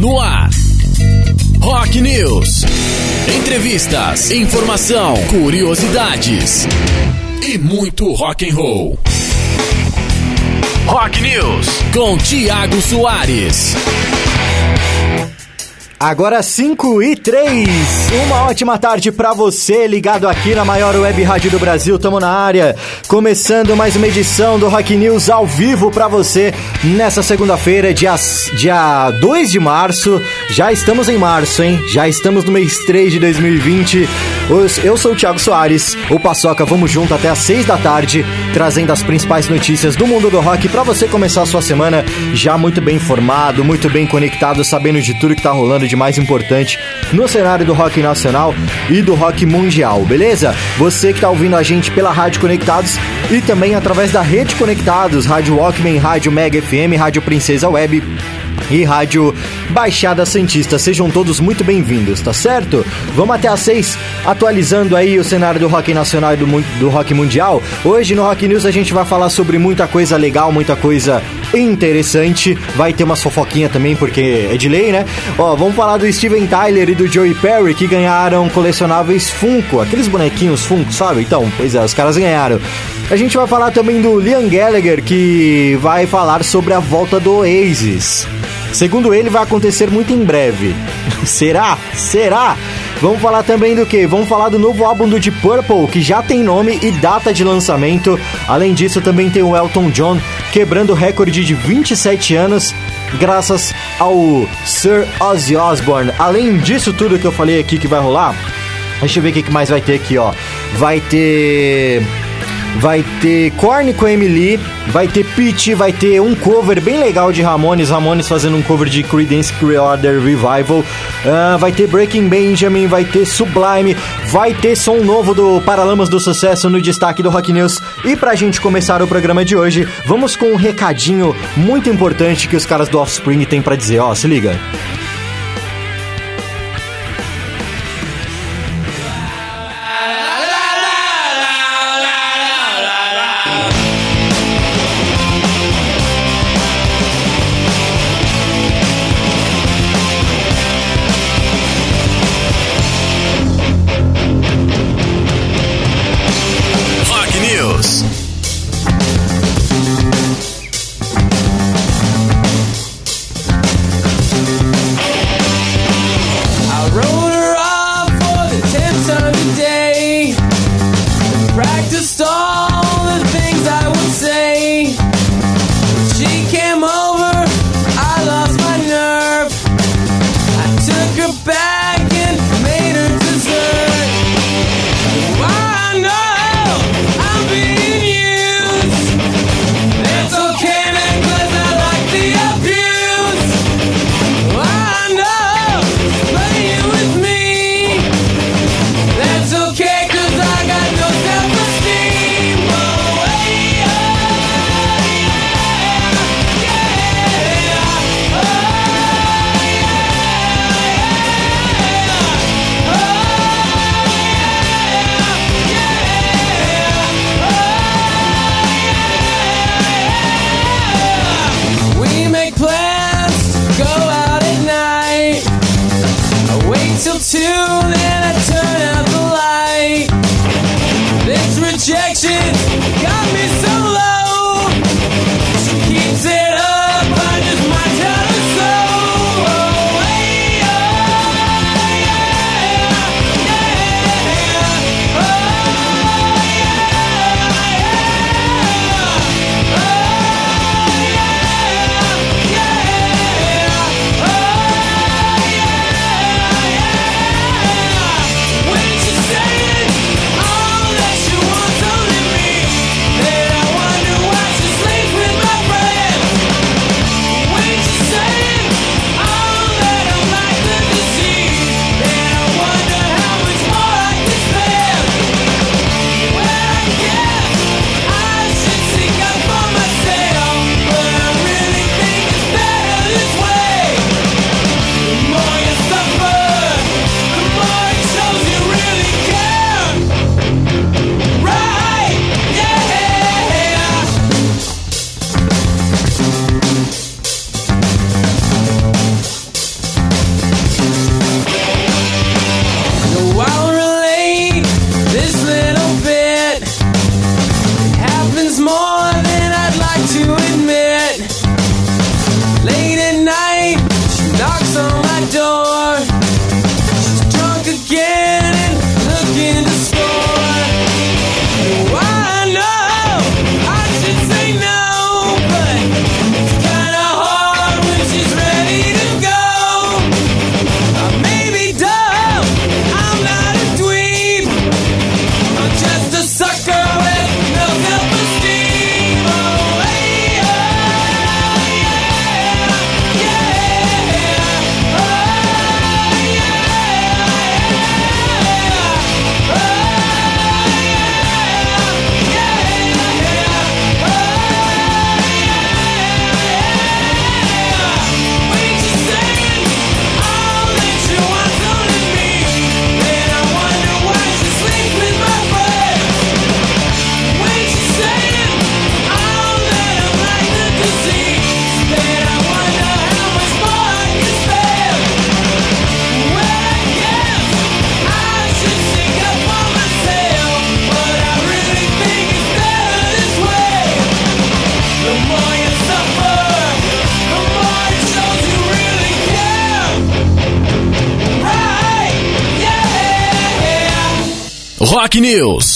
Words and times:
No 0.00 0.18
ar. 0.18 0.48
Rock 1.60 2.00
News. 2.00 2.64
Entrevistas, 3.36 4.30
informação, 4.30 5.12
curiosidades 5.28 6.66
e 7.46 7.58
muito 7.58 8.10
rock 8.14 8.48
and 8.48 8.54
roll. 8.54 8.98
Rock 10.86 11.20
News 11.20 11.66
com 11.94 12.16
Tiago 12.16 12.80
Soares. 12.80 13.76
Agora 16.02 16.42
5 16.42 17.02
e 17.02 17.14
3. 17.14 17.68
Uma 18.24 18.46
ótima 18.46 18.78
tarde 18.78 19.12
para 19.12 19.34
você, 19.34 19.86
ligado 19.86 20.26
aqui 20.26 20.54
na 20.54 20.64
maior 20.64 20.96
web 20.96 21.22
rádio 21.22 21.50
do 21.50 21.58
Brasil. 21.58 21.98
Tamo 21.98 22.18
na 22.18 22.30
área, 22.30 22.74
começando 23.06 23.76
mais 23.76 23.96
uma 23.96 24.08
edição 24.08 24.58
do 24.58 24.66
Rock 24.70 24.96
News 24.96 25.28
ao 25.28 25.46
vivo 25.46 25.90
para 25.90 26.08
você 26.08 26.54
nessa 26.82 27.22
segunda-feira, 27.22 27.92
dia, 27.92 28.14
dia 28.56 29.10
2 29.10 29.50
de 29.50 29.60
março. 29.60 30.18
Já 30.48 30.72
estamos 30.72 31.06
em 31.06 31.18
março, 31.18 31.62
hein? 31.62 31.78
Já 31.92 32.08
estamos 32.08 32.44
no 32.44 32.52
mês 32.52 32.78
3 32.86 33.12
de 33.12 33.18
2020. 33.18 34.08
Eu 34.82 34.96
sou 34.96 35.12
o 35.12 35.14
Thiago 35.14 35.38
Soares, 35.38 35.98
o 36.08 36.18
Paçoca. 36.18 36.64
Vamos 36.64 36.90
junto 36.90 37.12
até 37.12 37.28
às 37.28 37.40
6 37.40 37.66
da 37.66 37.76
tarde, 37.76 38.24
trazendo 38.54 38.90
as 38.90 39.02
principais 39.02 39.50
notícias 39.50 39.96
do 39.96 40.06
mundo 40.06 40.30
do 40.30 40.40
rock 40.40 40.66
para 40.66 40.82
você 40.82 41.06
começar 41.06 41.42
a 41.42 41.46
sua 41.46 41.60
semana 41.60 42.06
já 42.32 42.56
muito 42.56 42.80
bem 42.80 42.96
informado, 42.96 43.62
muito 43.62 43.90
bem 43.90 44.06
conectado, 44.06 44.64
sabendo 44.64 45.02
de 45.02 45.12
tudo 45.20 45.36
que 45.36 45.42
tá 45.42 45.50
rolando 45.50 45.89
de 45.90 45.96
mais 45.96 46.16
importante 46.16 46.78
no 47.12 47.28
cenário 47.28 47.66
do 47.66 47.74
rock 47.74 48.00
nacional 48.00 48.54
e 48.88 49.02
do 49.02 49.14
rock 49.14 49.44
mundial, 49.44 50.04
beleza? 50.04 50.54
Você 50.78 51.12
que 51.12 51.20
tá 51.20 51.28
ouvindo 51.28 51.56
a 51.56 51.62
gente 51.62 51.90
pela 51.90 52.12
Rádio 52.12 52.40
Conectados 52.40 52.96
e 53.30 53.40
também 53.42 53.74
através 53.74 54.12
da 54.12 54.22
Rede 54.22 54.54
Conectados, 54.54 55.26
Rádio 55.26 55.56
Walkman, 55.56 55.98
Rádio 55.98 56.30
Mega 56.30 56.62
FM, 56.62 56.96
Rádio 56.96 57.20
Princesa 57.20 57.68
Web 57.68 58.02
e 58.70 58.84
Rádio 58.84 59.34
Baixada 59.70 60.24
Santista. 60.24 60.78
Sejam 60.78 61.10
todos 61.10 61.40
muito 61.40 61.64
bem-vindos, 61.64 62.20
tá 62.20 62.32
certo? 62.32 62.84
Vamos 63.14 63.34
até 63.34 63.48
às 63.48 63.60
seis, 63.60 63.98
atualizando 64.24 64.96
aí 64.96 65.18
o 65.18 65.24
cenário 65.24 65.60
do 65.60 65.68
rock 65.68 65.92
nacional 65.92 66.34
e 66.34 66.36
do, 66.36 66.46
do 66.78 66.88
rock 66.88 67.12
mundial. 67.14 67.62
Hoje 67.84 68.14
no 68.14 68.22
Rock 68.22 68.46
News 68.46 68.64
a 68.64 68.70
gente 68.70 68.92
vai 68.92 69.04
falar 69.04 69.30
sobre 69.30 69.58
muita 69.58 69.86
coisa 69.86 70.16
legal, 70.16 70.52
muita 70.52 70.76
coisa 70.76 71.22
interessante. 71.54 72.54
Vai 72.76 72.92
ter 72.92 73.04
umas 73.04 73.22
fofoquinhas 73.22 73.72
também, 73.72 73.96
porque 73.96 74.48
é 74.50 74.56
de 74.56 74.68
lei, 74.68 74.92
né? 74.92 75.04
Ó, 75.38 75.56
vamos 75.56 75.74
falar 75.74 75.96
do 75.96 76.10
Steven 76.12 76.46
Tyler 76.46 76.88
e 76.88 76.94
do 76.94 77.06
Joey 77.06 77.34
Perry, 77.34 77.74
que 77.74 77.86
ganharam 77.86 78.48
colecionáveis 78.48 79.30
Funko, 79.30 79.80
aqueles 79.80 80.08
bonequinhos 80.08 80.64
Funko, 80.64 80.92
sabe? 80.92 81.22
Então, 81.22 81.50
pois 81.56 81.74
é, 81.74 81.84
os 81.84 81.94
caras 81.94 82.16
ganharam. 82.16 82.60
A 83.10 83.16
gente 83.16 83.36
vai 83.36 83.44
falar 83.48 83.72
também 83.72 84.00
do 84.00 84.20
Liam 84.20 84.48
Gallagher, 84.48 85.02
que 85.02 85.76
vai 85.82 86.06
falar 86.06 86.44
sobre 86.44 86.72
a 86.72 86.78
volta 86.78 87.18
do 87.18 87.38
Oasis. 87.38 88.24
Segundo 88.72 89.12
ele, 89.12 89.28
vai 89.28 89.42
acontecer 89.42 89.90
muito 89.90 90.12
em 90.12 90.24
breve. 90.24 90.76
Será? 91.26 91.76
Será? 91.92 92.56
Vamos 93.02 93.20
falar 93.20 93.42
também 93.42 93.74
do 93.74 93.84
que? 93.84 94.06
Vamos 94.06 94.28
falar 94.28 94.48
do 94.48 94.60
novo 94.60 94.84
álbum 94.84 95.08
do 95.08 95.18
Deep 95.18 95.40
Purple, 95.40 95.88
que 95.88 96.00
já 96.00 96.22
tem 96.22 96.44
nome 96.44 96.78
e 96.80 96.92
data 96.92 97.32
de 97.32 97.42
lançamento. 97.42 98.16
Além 98.46 98.74
disso, 98.74 99.00
também 99.00 99.28
tem 99.28 99.42
o 99.42 99.56
Elton 99.56 99.90
John 99.90 100.20
quebrando 100.52 100.90
o 100.90 100.94
recorde 100.94 101.44
de 101.44 101.52
27 101.52 102.36
anos 102.36 102.72
graças 103.18 103.74
ao 103.98 104.46
Sir 104.64 105.04
Ozzy 105.18 105.56
Osbourne. 105.56 106.12
Além 106.16 106.58
disso 106.58 106.92
tudo 106.92 107.18
que 107.18 107.26
eu 107.26 107.32
falei 107.32 107.58
aqui 107.58 107.76
que 107.76 107.88
vai 107.88 107.98
rolar, 107.98 108.36
deixa 109.00 109.18
eu 109.18 109.22
ver 109.24 109.30
o 109.30 109.32
que 109.32 109.50
mais 109.50 109.68
vai 109.68 109.80
ter 109.80 109.94
aqui, 109.94 110.16
ó. 110.16 110.32
Vai 110.76 111.00
ter 111.00 112.06
vai 112.78 113.04
ter 113.20 113.50
Korn 113.52 113.92
com 113.94 114.08
Emily, 114.08 114.58
vai 114.88 115.08
ter 115.08 115.24
Peach, 115.24 115.74
vai 115.74 115.92
ter 115.92 116.20
um 116.20 116.34
cover 116.34 116.80
bem 116.80 116.98
legal 116.98 117.32
de 117.32 117.42
Ramones, 117.42 117.90
Ramones 117.90 118.28
fazendo 118.28 118.56
um 118.56 118.62
cover 118.62 118.88
de 118.88 119.02
Creedence 119.02 119.52
Clearwater 119.54 120.20
Revival, 120.20 120.78
uh, 120.78 121.58
vai 121.58 121.72
ter 121.72 121.86
Breaking 121.86 122.28
Benjamin, 122.28 122.86
vai 122.86 123.04
ter 123.04 123.26
Sublime, 123.26 123.96
vai 124.30 124.54
ter 124.54 124.76
som 124.76 124.98
novo 124.98 125.34
do 125.34 125.60
Paralamas 125.62 126.08
do 126.08 126.20
Sucesso 126.20 126.70
no 126.70 126.80
destaque 126.80 127.22
do 127.22 127.30
Rock 127.30 127.52
News. 127.52 127.80
E 128.04 128.16
pra 128.16 128.34
gente 128.34 128.60
começar 128.60 129.02
o 129.02 129.06
programa 129.06 129.44
de 129.44 129.56
hoje, 129.56 129.86
vamos 130.06 130.36
com 130.36 130.46
um 130.46 130.56
recadinho 130.56 131.34
muito 131.56 131.88
importante 131.88 132.48
que 132.48 132.56
os 132.56 132.66
caras 132.66 132.88
do 132.88 132.98
Offspring 132.98 133.44
têm 133.44 133.60
para 133.62 133.76
dizer, 133.76 133.98
ó, 133.98 134.14
se 134.14 134.26
liga. 134.26 134.58
News. 395.18 395.69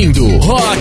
Ouvindo 0.00 0.38
Rock 0.38 0.79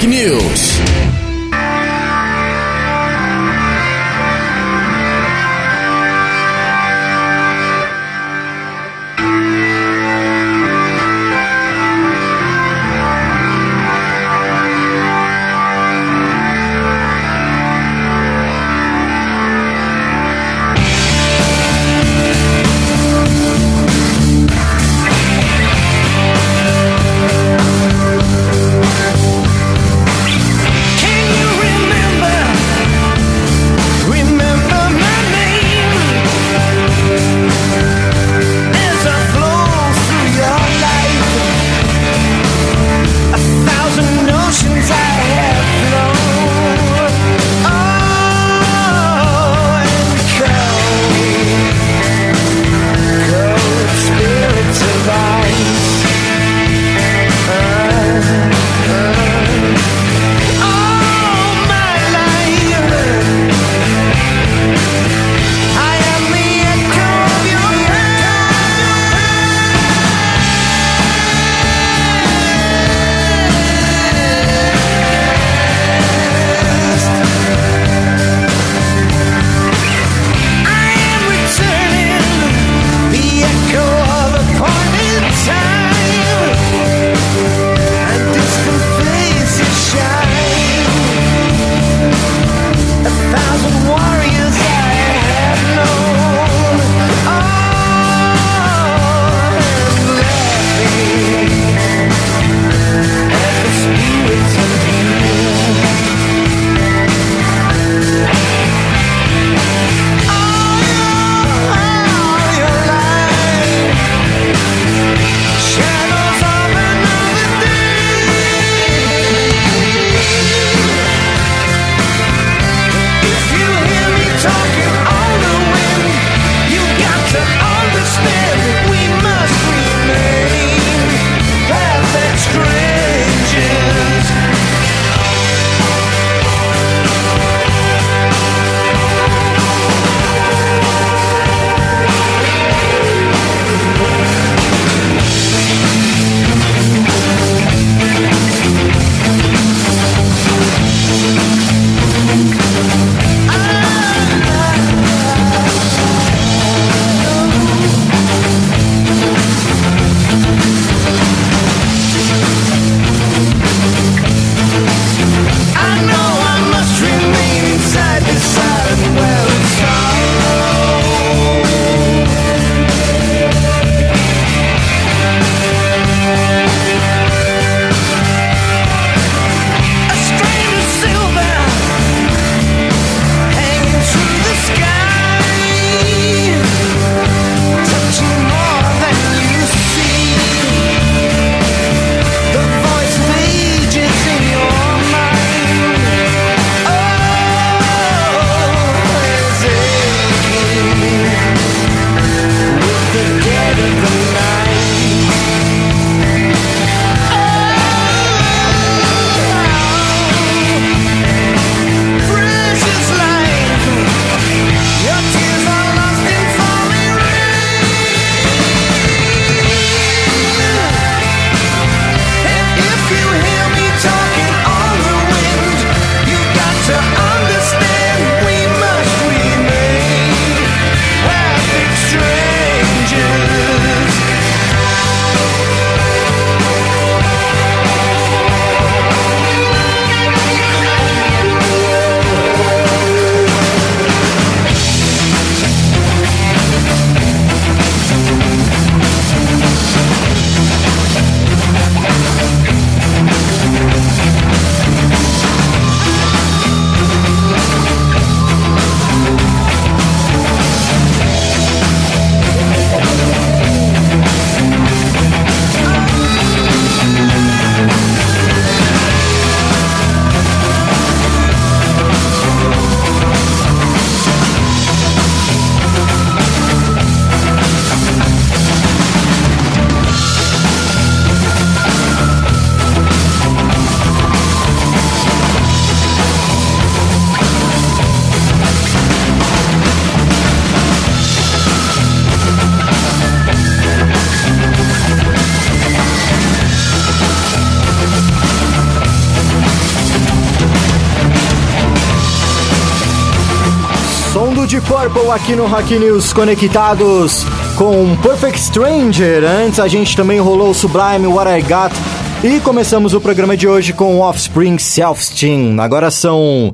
Purple 304.89 305.29
aqui 305.29 305.55
no 305.55 305.67
Rock 305.67 305.99
News 305.99 306.33
conectados 306.33 307.45
com 307.75 308.17
Perfect 308.23 308.59
Stranger. 308.59 309.43
Antes 309.43 309.79
a 309.79 309.87
gente 309.87 310.17
também 310.17 310.39
rolou 310.39 310.71
o 310.71 310.73
Sublime 310.73 311.27
What 311.27 311.47
I 311.47 311.61
Got 311.61 311.95
e 312.43 312.59
começamos 312.59 313.13
o 313.13 313.21
programa 313.21 313.55
de 313.55 313.67
hoje 313.67 313.93
com 313.93 314.19
Offspring 314.19 314.79
Self-Steam. 314.79 315.79
Agora 315.79 316.09
são 316.09 316.73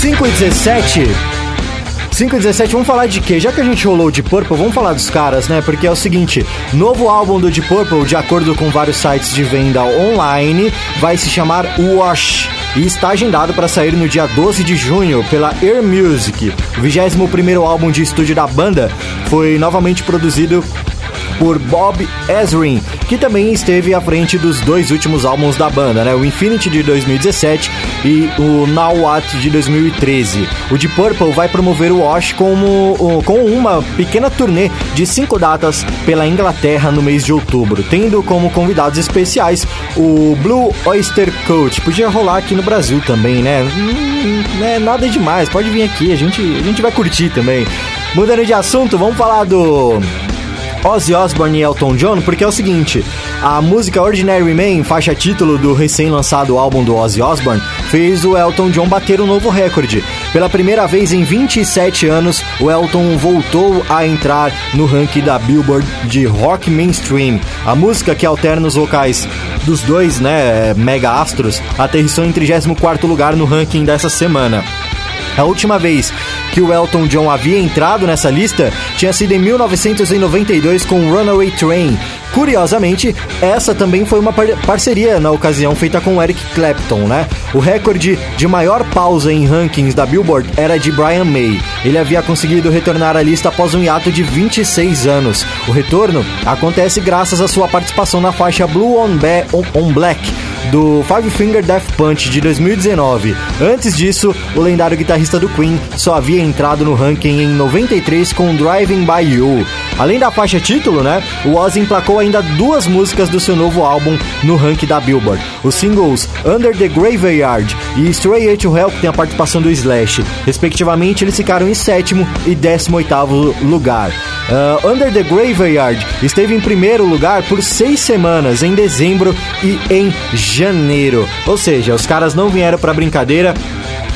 5 0.00 0.24
e 0.24 0.30
17 0.30 1.08
5 2.12 2.36
e 2.36 2.38
17, 2.38 2.70
vamos 2.70 2.86
falar 2.86 3.06
de 3.06 3.20
quê? 3.20 3.40
Já 3.40 3.50
que 3.50 3.60
a 3.60 3.64
gente 3.64 3.84
rolou 3.88 4.08
de 4.08 4.22
Purple, 4.22 4.56
vamos 4.56 4.72
falar 4.72 4.92
dos 4.92 5.10
caras, 5.10 5.48
né? 5.48 5.60
Porque 5.62 5.88
é 5.88 5.90
o 5.90 5.96
seguinte, 5.96 6.46
novo 6.72 7.08
álbum 7.08 7.40
do 7.40 7.50
Deep 7.50 7.66
Purple, 7.66 8.04
de 8.04 8.14
acordo 8.14 8.54
com 8.54 8.70
vários 8.70 8.98
sites 8.98 9.34
de 9.34 9.42
venda 9.42 9.82
online, 9.82 10.72
vai 11.00 11.16
se 11.16 11.28
chamar 11.28 11.66
Wash 11.76 12.48
e 12.76 12.86
está 12.86 13.10
agendado 13.10 13.54
para 13.54 13.68
sair 13.68 13.92
no 13.92 14.08
dia 14.08 14.26
12 14.26 14.64
de 14.64 14.76
junho 14.76 15.24
pela 15.30 15.54
Air 15.62 15.82
Music. 15.82 16.52
O 16.76 16.80
21 16.80 17.66
álbum 17.66 17.90
de 17.90 18.02
estúdio 18.02 18.34
da 18.34 18.46
banda 18.46 18.90
foi 19.26 19.58
novamente 19.58 20.02
produzido 20.02 20.64
por 21.38 21.58
Bob 21.58 22.08
Ezrin, 22.28 22.82
que 23.08 23.16
também 23.16 23.52
esteve 23.52 23.94
à 23.94 24.00
frente 24.00 24.38
dos 24.38 24.60
dois 24.60 24.90
últimos 24.90 25.24
álbuns 25.24 25.56
da 25.56 25.68
banda, 25.68 26.04
né? 26.04 26.14
O 26.14 26.24
Infinity 26.24 26.70
de 26.70 26.82
2017 26.82 27.70
e 28.04 28.30
o 28.38 28.66
Now 28.66 28.96
What 29.00 29.36
de 29.38 29.50
2013. 29.50 30.48
O 30.70 30.78
Deep 30.78 30.94
Purple 30.94 31.32
vai 31.32 31.48
promover 31.48 31.92
o 31.92 32.00
Wash 32.00 32.32
como, 32.32 33.22
com 33.24 33.44
uma 33.44 33.82
pequena 33.96 34.30
turnê 34.30 34.70
de 34.94 35.06
cinco 35.06 35.38
datas 35.38 35.84
pela 36.06 36.26
Inglaterra 36.26 36.90
no 36.90 37.02
mês 37.02 37.24
de 37.24 37.32
outubro, 37.32 37.82
tendo 37.82 38.22
como 38.22 38.50
convidados 38.50 38.98
especiais 38.98 39.66
o 39.96 40.36
Blue 40.42 40.74
Oyster 40.84 41.32
Cult. 41.46 41.80
Podia 41.80 42.08
rolar 42.08 42.38
aqui 42.38 42.54
no 42.54 42.62
Brasil 42.62 43.02
também, 43.06 43.42
né? 43.42 43.62
Hum, 43.62 44.42
é 44.62 44.78
nada 44.78 45.08
demais, 45.08 45.48
pode 45.48 45.68
vir 45.70 45.82
aqui, 45.82 46.12
a 46.12 46.16
gente, 46.16 46.40
a 46.40 46.62
gente 46.62 46.80
vai 46.80 46.92
curtir 46.92 47.30
também. 47.30 47.66
Mudando 48.14 48.44
de 48.44 48.52
assunto, 48.54 48.96
vamos 48.96 49.16
falar 49.16 49.44
do 49.44 49.98
Ozzy 50.84 51.14
Osbourne 51.14 51.58
e 51.58 51.62
Elton 51.62 51.96
John, 51.96 52.20
porque 52.20 52.44
é 52.44 52.46
o 52.46 52.52
seguinte, 52.52 53.02
a 53.42 53.62
música 53.62 54.02
Ordinary 54.02 54.52
Man, 54.52 54.84
faixa 54.84 55.14
título 55.14 55.56
do 55.56 55.72
recém-lançado 55.72 56.58
álbum 56.58 56.84
do 56.84 56.94
Ozzy 56.94 57.22
Osbourne, 57.22 57.62
fez 57.90 58.22
o 58.24 58.36
Elton 58.36 58.70
John 58.70 58.86
bater 58.86 59.18
um 59.18 59.26
novo 59.26 59.48
recorde. 59.48 60.04
Pela 60.30 60.48
primeira 60.48 60.86
vez 60.86 61.10
em 61.10 61.24
27 61.24 62.06
anos, 62.06 62.44
o 62.60 62.70
Elton 62.70 63.16
voltou 63.16 63.82
a 63.88 64.06
entrar 64.06 64.52
no 64.74 64.84
ranking 64.84 65.22
da 65.22 65.38
Billboard 65.38 65.86
de 66.04 66.26
rock 66.26 66.70
mainstream. 66.70 67.40
A 67.64 67.74
música 67.74 68.14
que 68.14 68.26
alterna 68.26 68.68
os 68.68 68.74
vocais 68.74 69.26
dos 69.64 69.80
dois, 69.80 70.20
né, 70.20 70.74
mega 70.74 71.12
astros, 71.12 71.62
aterrissou 71.78 72.26
em 72.26 72.32
34º 72.32 73.06
lugar 73.06 73.34
no 73.34 73.46
ranking 73.46 73.84
dessa 73.84 74.10
semana. 74.10 74.62
A 75.36 75.44
última 75.44 75.78
vez 75.78 76.12
que 76.52 76.60
o 76.60 76.72
Elton 76.72 77.06
John 77.06 77.30
havia 77.30 77.58
entrado 77.58 78.06
nessa 78.06 78.30
lista 78.30 78.72
tinha 78.96 79.12
sido 79.12 79.32
em 79.32 79.38
1992 79.38 80.84
com 80.84 81.10
Runaway 81.10 81.50
Train. 81.50 81.98
Curiosamente, 82.34 83.14
essa 83.40 83.74
também 83.74 84.04
foi 84.04 84.18
uma 84.18 84.32
par 84.32 84.46
parceria 84.66 85.20
na 85.20 85.30
ocasião 85.30 85.74
feita 85.74 86.00
com 86.00 86.20
Eric 86.20 86.44
Clapton, 86.54 87.06
né? 87.06 87.28
O 87.54 87.60
recorde 87.60 88.18
de 88.36 88.48
maior 88.48 88.84
pausa 88.90 89.32
em 89.32 89.46
rankings 89.46 89.94
da 89.94 90.04
Billboard 90.04 90.50
era 90.56 90.78
de 90.78 90.90
Brian 90.90 91.24
May. 91.24 91.60
Ele 91.84 91.96
havia 91.96 92.22
conseguido 92.22 92.70
retornar 92.70 93.16
à 93.16 93.22
lista 93.22 93.50
após 93.50 93.74
um 93.74 93.82
hiato 93.82 94.10
de 94.10 94.22
26 94.22 95.06
anos. 95.06 95.46
O 95.68 95.72
retorno 95.72 96.24
acontece 96.44 97.00
graças 97.00 97.40
à 97.40 97.46
sua 97.46 97.68
participação 97.68 98.20
na 98.20 98.32
faixa 98.32 98.66
Blue 98.66 98.98
on, 98.98 99.16
on, 99.52 99.64
on 99.78 99.92
Black 99.92 100.20
do 100.70 101.04
Five 101.04 101.30
Finger 101.30 101.62
Death 101.62 101.92
Punch 101.96 102.30
de 102.30 102.40
2019. 102.40 103.36
Antes 103.60 103.96
disso, 103.96 104.34
o 104.56 104.60
lendário 104.60 104.96
guitarrista 104.96 105.38
do 105.38 105.48
Queen 105.48 105.78
só 105.96 106.14
havia 106.14 106.42
entrado 106.42 106.84
no 106.84 106.94
ranking 106.94 107.40
em 107.40 107.48
93 107.48 108.32
com 108.32 108.54
Driving 108.56 109.04
By 109.04 109.34
You. 109.34 109.66
Além 109.98 110.18
da 110.18 110.30
faixa 110.30 110.58
título, 110.58 111.02
né, 111.02 111.22
o 111.44 111.54
Ozzy 111.56 111.80
emplacou 111.80 112.18
ainda 112.24 112.42
duas 112.42 112.86
músicas 112.86 113.28
do 113.28 113.38
seu 113.38 113.54
novo 113.54 113.84
álbum 113.84 114.18
no 114.42 114.56
ranking 114.56 114.86
da 114.86 115.00
Billboard. 115.00 115.42
Os 115.62 115.74
singles 115.74 116.28
Under 116.44 116.76
the 116.76 116.88
Graveyard 116.88 117.76
e 117.96 118.08
Stray 118.10 118.56
to 118.56 118.76
Hell, 118.76 118.90
que 118.90 119.00
tem 119.00 119.10
a 119.10 119.12
participação 119.12 119.60
do 119.60 119.70
Slash. 119.70 120.24
Respectivamente, 120.44 121.24
eles 121.24 121.36
ficaram 121.36 121.68
em 121.68 121.74
sétimo 121.74 122.26
e 122.46 122.54
décimo 122.54 122.96
oitavo 122.96 123.54
lugar. 123.62 124.10
Uh, 124.48 124.88
Under 124.88 125.12
the 125.12 125.22
Graveyard 125.22 126.04
esteve 126.22 126.54
em 126.54 126.60
primeiro 126.60 127.06
lugar 127.06 127.42
por 127.44 127.62
seis 127.62 128.00
semanas, 128.00 128.62
em 128.62 128.74
dezembro 128.74 129.34
e 129.62 129.78
em 129.90 130.12
janeiro. 130.34 131.28
Ou 131.46 131.56
seja, 131.56 131.94
os 131.94 132.06
caras 132.06 132.34
não 132.34 132.48
vieram 132.48 132.78
para 132.78 132.94
brincadeira. 132.94 133.54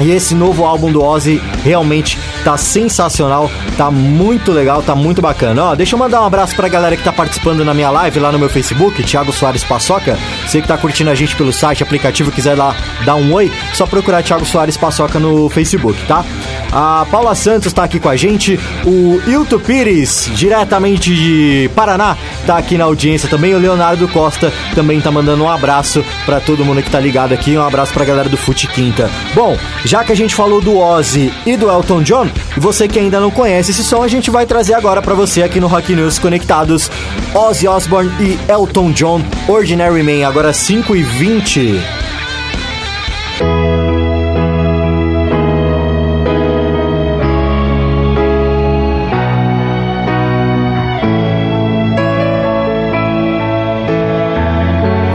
E 0.01 0.13
esse 0.13 0.33
novo 0.35 0.65
álbum 0.65 0.93
do 0.93 1.03
Ozzy 1.03 1.43
realmente 1.65 2.17
tá 2.45 2.57
sensacional, 2.57 3.51
tá 3.77 3.91
muito 3.91 4.53
legal, 4.53 4.83
tá 4.83 4.95
muito 4.95 5.21
bacana. 5.21 5.65
Ó, 5.65 5.75
deixa 5.75 5.95
eu 5.95 5.99
mandar 5.99 6.23
um 6.23 6.27
abraço 6.27 6.55
pra 6.55 6.69
galera 6.69 6.97
que 6.97 7.03
tá 7.03 7.13
participando 7.13 7.65
na 7.65 7.75
minha 7.75 7.91
live 7.91 8.21
lá 8.21 8.33
no 8.33 8.39
meu 8.39 8.49
Facebook, 8.49 9.03
Thiago 9.03 9.33
Soares 9.33 9.65
Paçoca. 9.65 10.19
Você 10.47 10.61
que 10.61 10.69
tá 10.69 10.77
curtindo 10.77 11.11
a 11.11 11.15
gente 11.15 11.37
pelo 11.37 11.53
site, 11.53 11.83
aplicativo, 11.83 12.33
quiser 12.33 12.57
lá 12.57 12.75
dar 13.05 13.17
um 13.17 13.33
oi, 13.33 13.51
só 13.75 13.87
procurar 13.87 14.23
Thiago 14.23 14.45
Soares 14.45 14.77
Paçoca 14.77 15.19
no 15.19 15.49
Facebook, 15.49 15.99
tá? 16.07 16.25
A 16.73 17.07
Paula 17.11 17.35
Santos 17.35 17.73
tá 17.73 17.85
aqui 17.85 17.99
com 17.99 18.09
a 18.09 18.17
gente, 18.17 18.59
o 18.85 19.21
Hilton 19.27 19.59
Pires, 19.59 20.31
diretamente 20.35 21.15
de 21.15 21.71
Paraná, 21.75 22.17
tá 22.47 22.57
aqui 22.57 22.77
na 22.77 22.85
audiência 22.85 23.29
também. 23.29 23.55
O 23.55 23.59
Leonardo 23.59 24.07
Costa 24.09 24.53
também 24.75 25.01
tá 25.01 25.11
mandando 25.11 25.45
um 25.45 25.49
abraço 25.49 26.05
para 26.25 26.41
todo 26.41 26.65
mundo 26.65 26.83
que 26.83 26.91
tá 26.91 27.01
ligado 27.01 27.33
aqui. 27.33 27.57
Um 27.57 27.63
abraço 27.63 27.93
pra 27.93 28.05
galera 28.05 28.29
do 28.29 28.37
Fute 28.37 28.67
Quinta. 28.67 29.11
Bom, 29.35 29.57
já 29.85 30.05
que 30.05 30.13
a 30.13 30.17
gente 30.17 30.35
falou 30.35 30.61
do 30.61 30.79
Ozzy 30.79 31.33
e 31.47 31.57
do 31.57 31.71
Elton 31.71 32.03
John, 32.03 32.28
e 32.57 32.61
você 32.61 32.89
que 32.89 32.99
ainda 32.99 33.21
não 33.21 33.31
conhece 33.31 33.71
esse 33.71 33.85
som, 33.85 34.03
a 34.03 34.09
gente 34.09 34.31
vai 34.31 34.47
trazer 34.47 34.75
agora 34.75 35.03
para 35.03 35.15
você 35.15 35.43
aqui 35.43 35.61
no 35.61 35.67
Rock 35.67 35.95
News 35.95 36.19
Conectados 36.19 36.91
Ozzy 37.35 37.69
Osbourne 37.69 38.11
e 38.21 38.39
Elton 38.51 38.93
John, 38.93 39.23
Ordinary 39.47 40.03
Man, 40.03 40.27
agora 40.27 40.53
5 40.53 40.97
e 40.97 41.03
20. 41.03 41.81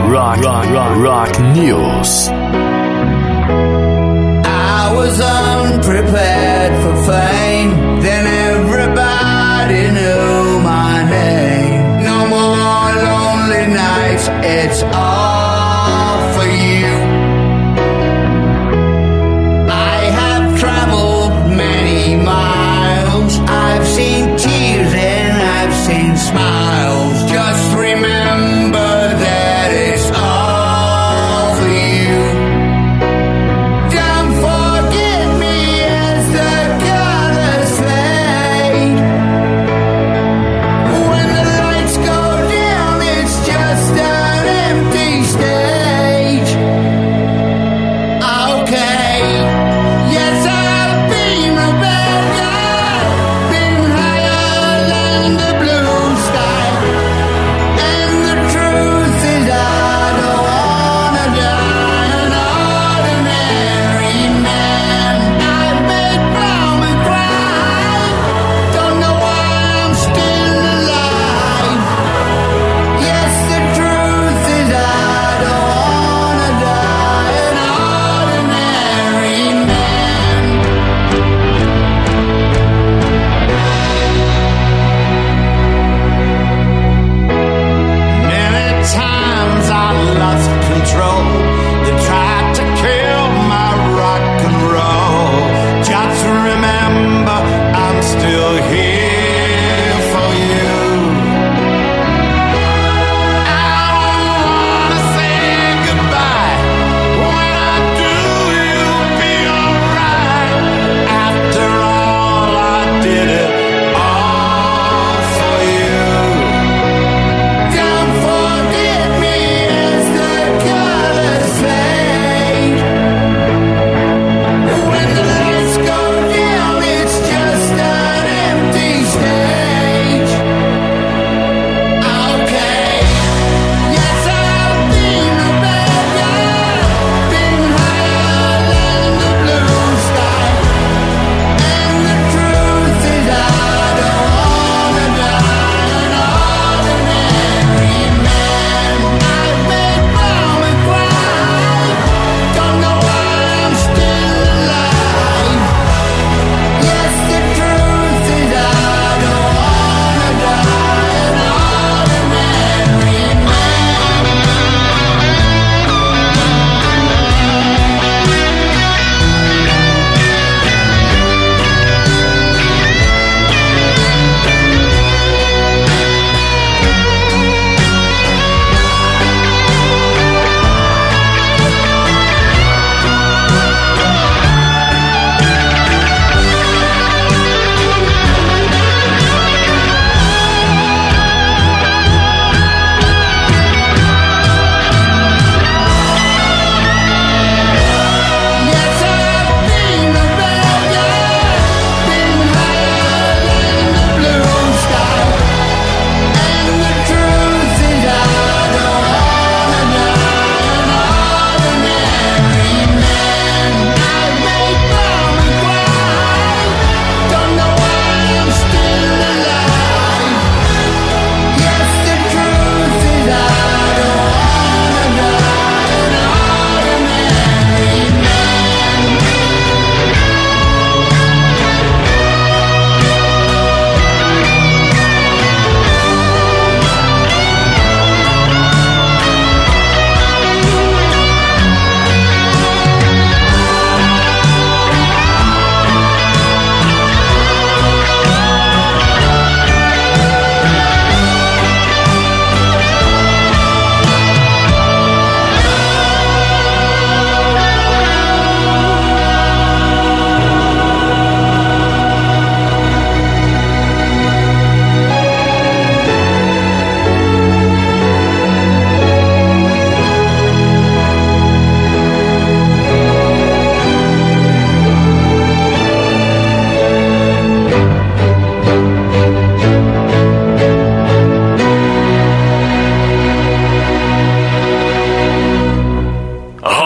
Rock, 0.09 0.45
rock, 0.45 0.67
rock, 0.67 0.99
rock 1.01 1.41
News. 1.53 2.42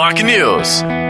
Rock 0.08 0.24
News. 0.24 1.07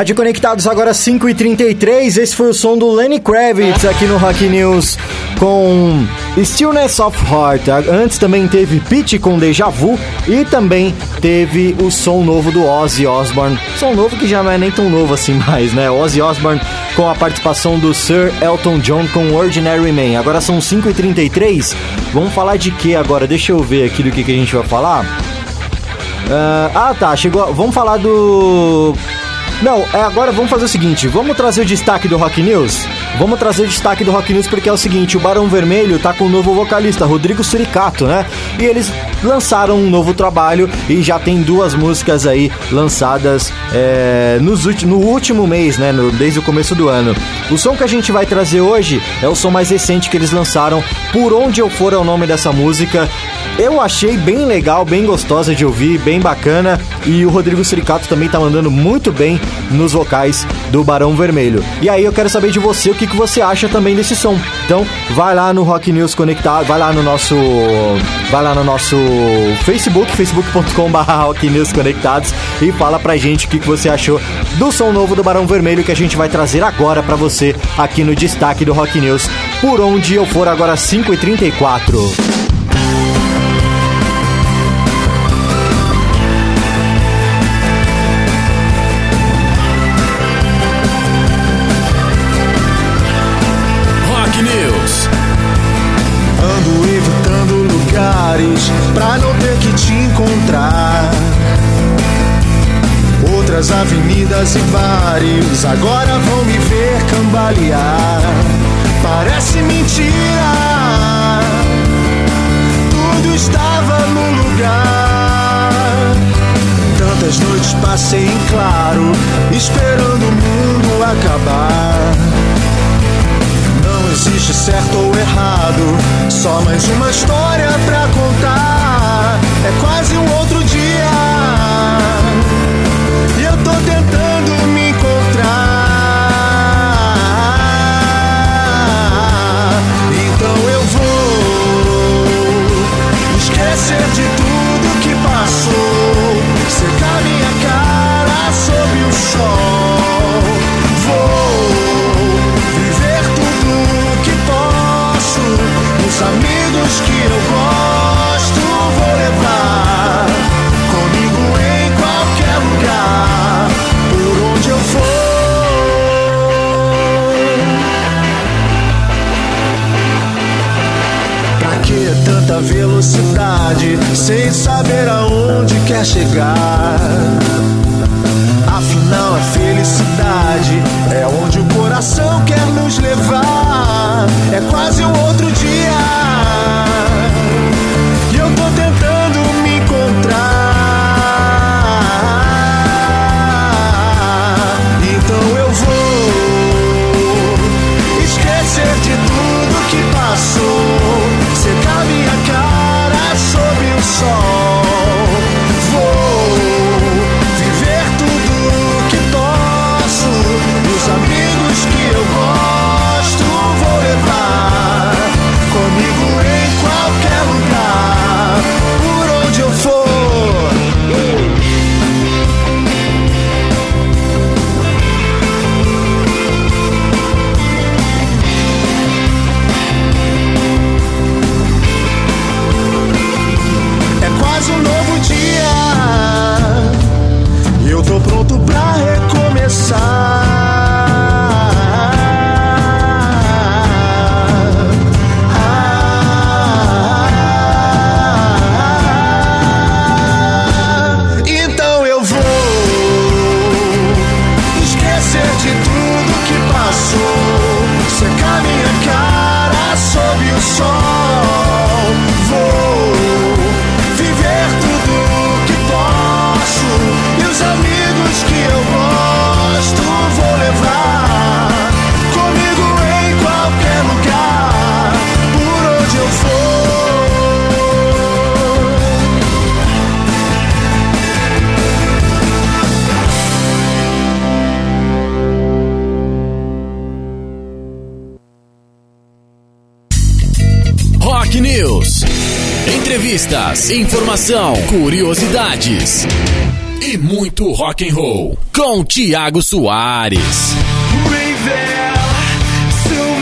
Rádio 0.00 0.14
Conectados 0.14 0.66
agora 0.66 0.92
5h33, 0.92 2.16
esse 2.16 2.34
foi 2.34 2.48
o 2.48 2.54
som 2.54 2.78
do 2.78 2.90
Lenny 2.90 3.20
Kravitz 3.20 3.84
aqui 3.84 4.06
no 4.06 4.16
Rock 4.16 4.48
News 4.48 4.96
com 5.38 6.06
Stillness 6.42 6.98
of 7.00 7.18
Heart. 7.30 7.68
Antes 7.86 8.16
também 8.16 8.48
teve 8.48 8.80
Pitch 8.80 9.20
com 9.20 9.38
Deja 9.38 9.68
Vu 9.68 10.00
e 10.26 10.42
também 10.46 10.94
teve 11.20 11.76
o 11.82 11.90
som 11.90 12.22
novo 12.22 12.50
do 12.50 12.64
Ozzy 12.64 13.06
Osbourne. 13.06 13.60
Som 13.76 13.92
novo 13.92 14.16
que 14.16 14.26
já 14.26 14.42
não 14.42 14.50
é 14.50 14.56
nem 14.56 14.70
tão 14.70 14.88
novo 14.88 15.12
assim 15.12 15.34
mais, 15.34 15.74
né? 15.74 15.90
Ozzy 15.90 16.22
Osbourne 16.22 16.62
com 16.96 17.06
a 17.06 17.14
participação 17.14 17.78
do 17.78 17.92
Sir 17.92 18.32
Elton 18.40 18.78
John 18.78 19.06
com 19.08 19.34
Ordinary 19.34 19.92
Man. 19.92 20.18
Agora 20.18 20.40
são 20.40 20.60
5h33, 20.60 21.76
vamos 22.14 22.32
falar 22.32 22.56
de 22.56 22.70
que 22.70 22.96
agora? 22.96 23.26
Deixa 23.26 23.52
eu 23.52 23.58
ver 23.58 23.84
aqui 23.84 24.02
do 24.02 24.10
que, 24.10 24.24
que 24.24 24.32
a 24.32 24.36
gente 24.36 24.56
vai 24.56 24.64
falar. 24.64 25.04
Uh, 25.04 26.70
ah 26.74 26.96
tá, 26.98 27.14
chegou. 27.14 27.52
Vamos 27.52 27.74
falar 27.74 27.98
do 27.98 28.96
não, 29.62 29.84
é, 29.92 30.00
agora 30.00 30.32
vamos 30.32 30.50
fazer 30.50 30.64
o 30.64 30.68
seguinte: 30.68 31.06
vamos 31.06 31.36
trazer 31.36 31.62
o 31.62 31.64
destaque 31.64 32.08
do 32.08 32.16
Rock 32.16 32.42
News? 32.42 32.86
Vamos 33.18 33.38
trazer 33.38 33.64
o 33.64 33.68
destaque 33.68 34.02
do 34.02 34.10
Rock 34.10 34.32
News 34.32 34.46
porque 34.46 34.68
é 34.68 34.72
o 34.72 34.76
seguinte: 34.76 35.16
o 35.16 35.20
Barão 35.20 35.48
Vermelho 35.48 35.98
tá 35.98 36.14
com 36.14 36.24
o 36.24 36.26
um 36.26 36.30
novo 36.30 36.54
vocalista, 36.54 37.04
Rodrigo 37.04 37.44
Suricato, 37.44 38.06
né? 38.06 38.24
E 38.58 38.64
eles 38.64 38.90
lançaram 39.22 39.76
um 39.76 39.90
novo 39.90 40.14
trabalho 40.14 40.68
e 40.88 41.02
já 41.02 41.18
tem 41.18 41.42
duas 41.42 41.74
músicas 41.74 42.26
aí 42.26 42.50
lançadas 42.72 43.52
é, 43.72 44.38
nos, 44.40 44.64
no 44.84 44.96
último 44.96 45.46
mês, 45.46 45.76
né? 45.76 45.92
No, 45.92 46.10
desde 46.10 46.38
o 46.38 46.42
começo 46.42 46.74
do 46.74 46.88
ano. 46.88 47.14
O 47.50 47.58
som 47.58 47.76
que 47.76 47.84
a 47.84 47.88
gente 47.88 48.10
vai 48.10 48.24
trazer 48.24 48.60
hoje 48.60 49.02
é 49.22 49.28
o 49.28 49.36
som 49.36 49.50
mais 49.50 49.68
recente 49.68 50.08
que 50.08 50.16
eles 50.16 50.32
lançaram, 50.32 50.82
Por 51.12 51.34
Onde 51.34 51.60
Eu 51.60 51.68
For 51.68 51.92
é 51.92 51.96
o 51.96 52.04
nome 52.04 52.26
dessa 52.26 52.50
música. 52.50 53.08
Eu 53.58 53.80
achei 53.80 54.16
bem 54.16 54.46
legal, 54.46 54.84
bem 54.84 55.04
gostosa 55.04 55.54
de 55.54 55.66
ouvir, 55.66 55.98
bem 55.98 56.18
bacana. 56.18 56.80
E 57.06 57.24
o 57.24 57.30
Rodrigo 57.30 57.64
Suricato 57.64 58.08
também 58.08 58.28
tá 58.28 58.38
mandando 58.38 58.70
muito 58.70 59.10
bem 59.12 59.40
nos 59.70 59.92
vocais 59.92 60.46
do 60.70 60.84
Barão 60.84 61.14
Vermelho. 61.14 61.64
E 61.80 61.88
aí 61.88 62.04
eu 62.04 62.12
quero 62.12 62.28
saber 62.28 62.50
de 62.50 62.58
você 62.58 62.90
o 62.90 62.94
que, 62.94 63.06
que 63.06 63.16
você 63.16 63.40
acha 63.40 63.68
também 63.68 63.94
desse 63.94 64.14
som. 64.14 64.38
Então, 64.64 64.86
vai 65.10 65.34
lá 65.34 65.52
no 65.52 65.62
Rock 65.62 65.92
News 65.92 66.14
Conectado, 66.14 66.66
vai 66.66 66.78
lá 66.78 66.92
no 66.92 67.02
nosso 67.02 67.34
vai 68.30 68.42
lá 68.42 68.54
no 68.54 68.62
nosso 68.62 68.96
Facebook, 69.64 70.10
facebook.com.br 70.12 70.98
Rock 70.98 71.48
News 71.48 71.72
Conectados 71.72 72.32
e 72.62 72.70
fala 72.72 72.98
pra 72.98 73.16
gente 73.16 73.46
o 73.46 73.48
que, 73.48 73.58
que 73.58 73.66
você 73.66 73.88
achou 73.88 74.20
do 74.56 74.70
som 74.70 74.92
novo 74.92 75.16
do 75.16 75.24
Barão 75.24 75.46
Vermelho 75.46 75.82
que 75.82 75.92
a 75.92 75.96
gente 75.96 76.16
vai 76.16 76.28
trazer 76.28 76.62
agora 76.62 77.02
pra 77.02 77.16
você 77.16 77.56
aqui 77.76 78.04
no 78.04 78.14
destaque 78.14 78.64
do 78.64 78.72
Rock 78.72 79.00
News, 79.00 79.28
por 79.60 79.80
onde 79.80 80.14
eu 80.14 80.26
for 80.26 80.46
agora 80.46 80.74
5h34. 80.74 82.49
Bares 105.60 105.64
agora 105.64 106.18
vão 106.18 106.44
me 106.44 106.58
ver 106.58 107.02
cambalear. 107.06 108.20
Parece 109.02 109.62
mentira, 109.62 110.10
tudo 112.90 113.34
estava 113.34 113.98
no 114.06 114.42
lugar. 114.42 115.70
Tantas 116.98 117.38
noites 117.40 117.74
passei 117.74 118.26
em 118.26 118.38
claro, 118.50 119.12
esperando 119.52 120.26
o 120.26 120.32
mundo 120.32 121.02
acabar. 121.02 122.12
Não 123.82 124.12
existe 124.12 124.54
certo 124.54 124.96
ou 124.96 125.14
errado, 125.18 125.96
só 126.30 126.60
mais 126.62 126.86
uma 126.88 127.10
história 127.10 127.70
pra 127.86 128.06
contar. 128.08 129.38
É 129.64 129.72
quase 129.80 130.16
um 130.16 130.29
velocidade 172.60 173.98
sem 174.14 174.50
saber 174.52 175.08
aonde 175.08 175.74
quer 175.86 176.04
chegar? 176.04 176.98
Afinal, 178.66 179.34
a 179.34 179.40
felicidade 179.40 180.82
é 181.12 181.26
onde 181.26 181.60
o 181.60 181.64
coração 181.74 182.42
quer 182.44 182.64
nos 182.66 182.98
levar. 182.98 184.26
É 184.52 184.60
quase 184.70 185.04
um 185.04 185.26
outro 185.26 185.50
dia. 185.52 185.69
Entrevistas, 293.30 293.90
informação, 293.90 294.74
curiosidades 294.88 296.26
e 297.00 297.16
muito 297.16 297.70
rock 297.70 298.08
and 298.08 298.12
roll 298.12 298.58
com 298.74 299.04
Tiago 299.04 299.62
Soares. 299.62 300.74
Reveal 301.30 302.14
to 303.04 303.40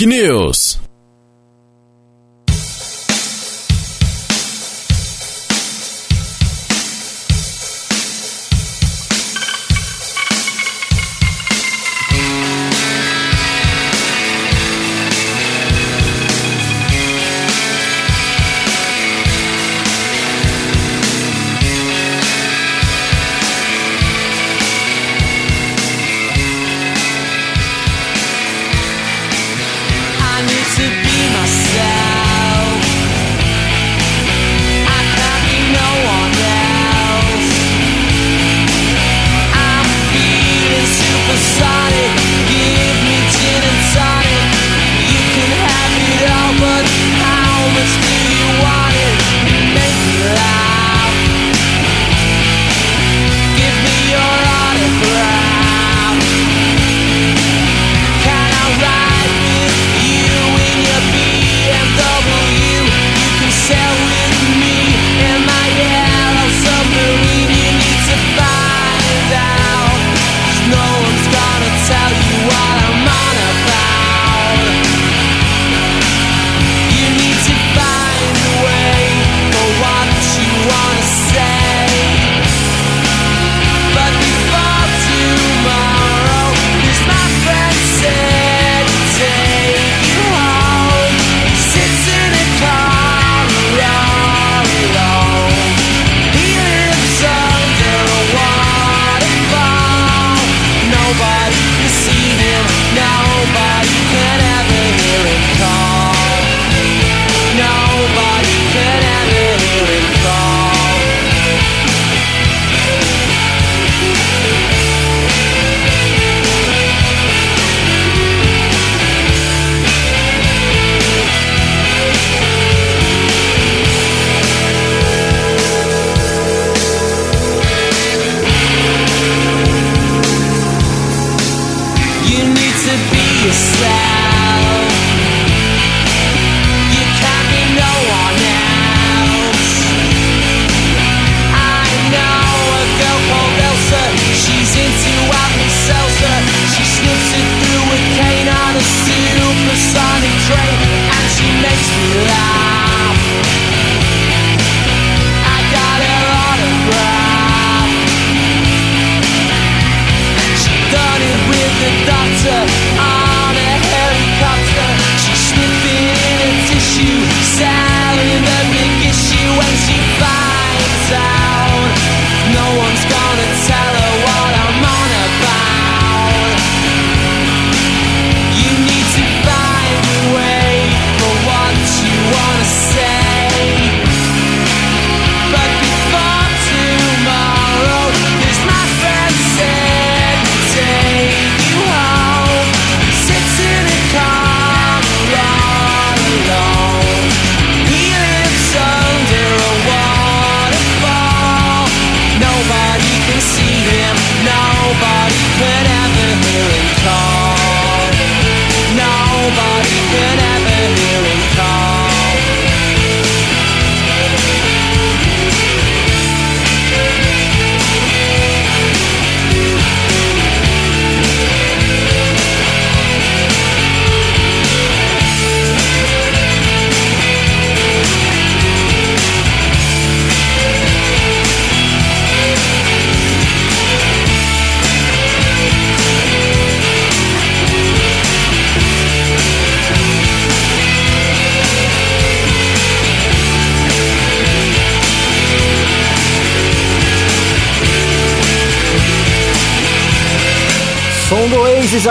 News. 0.00 0.63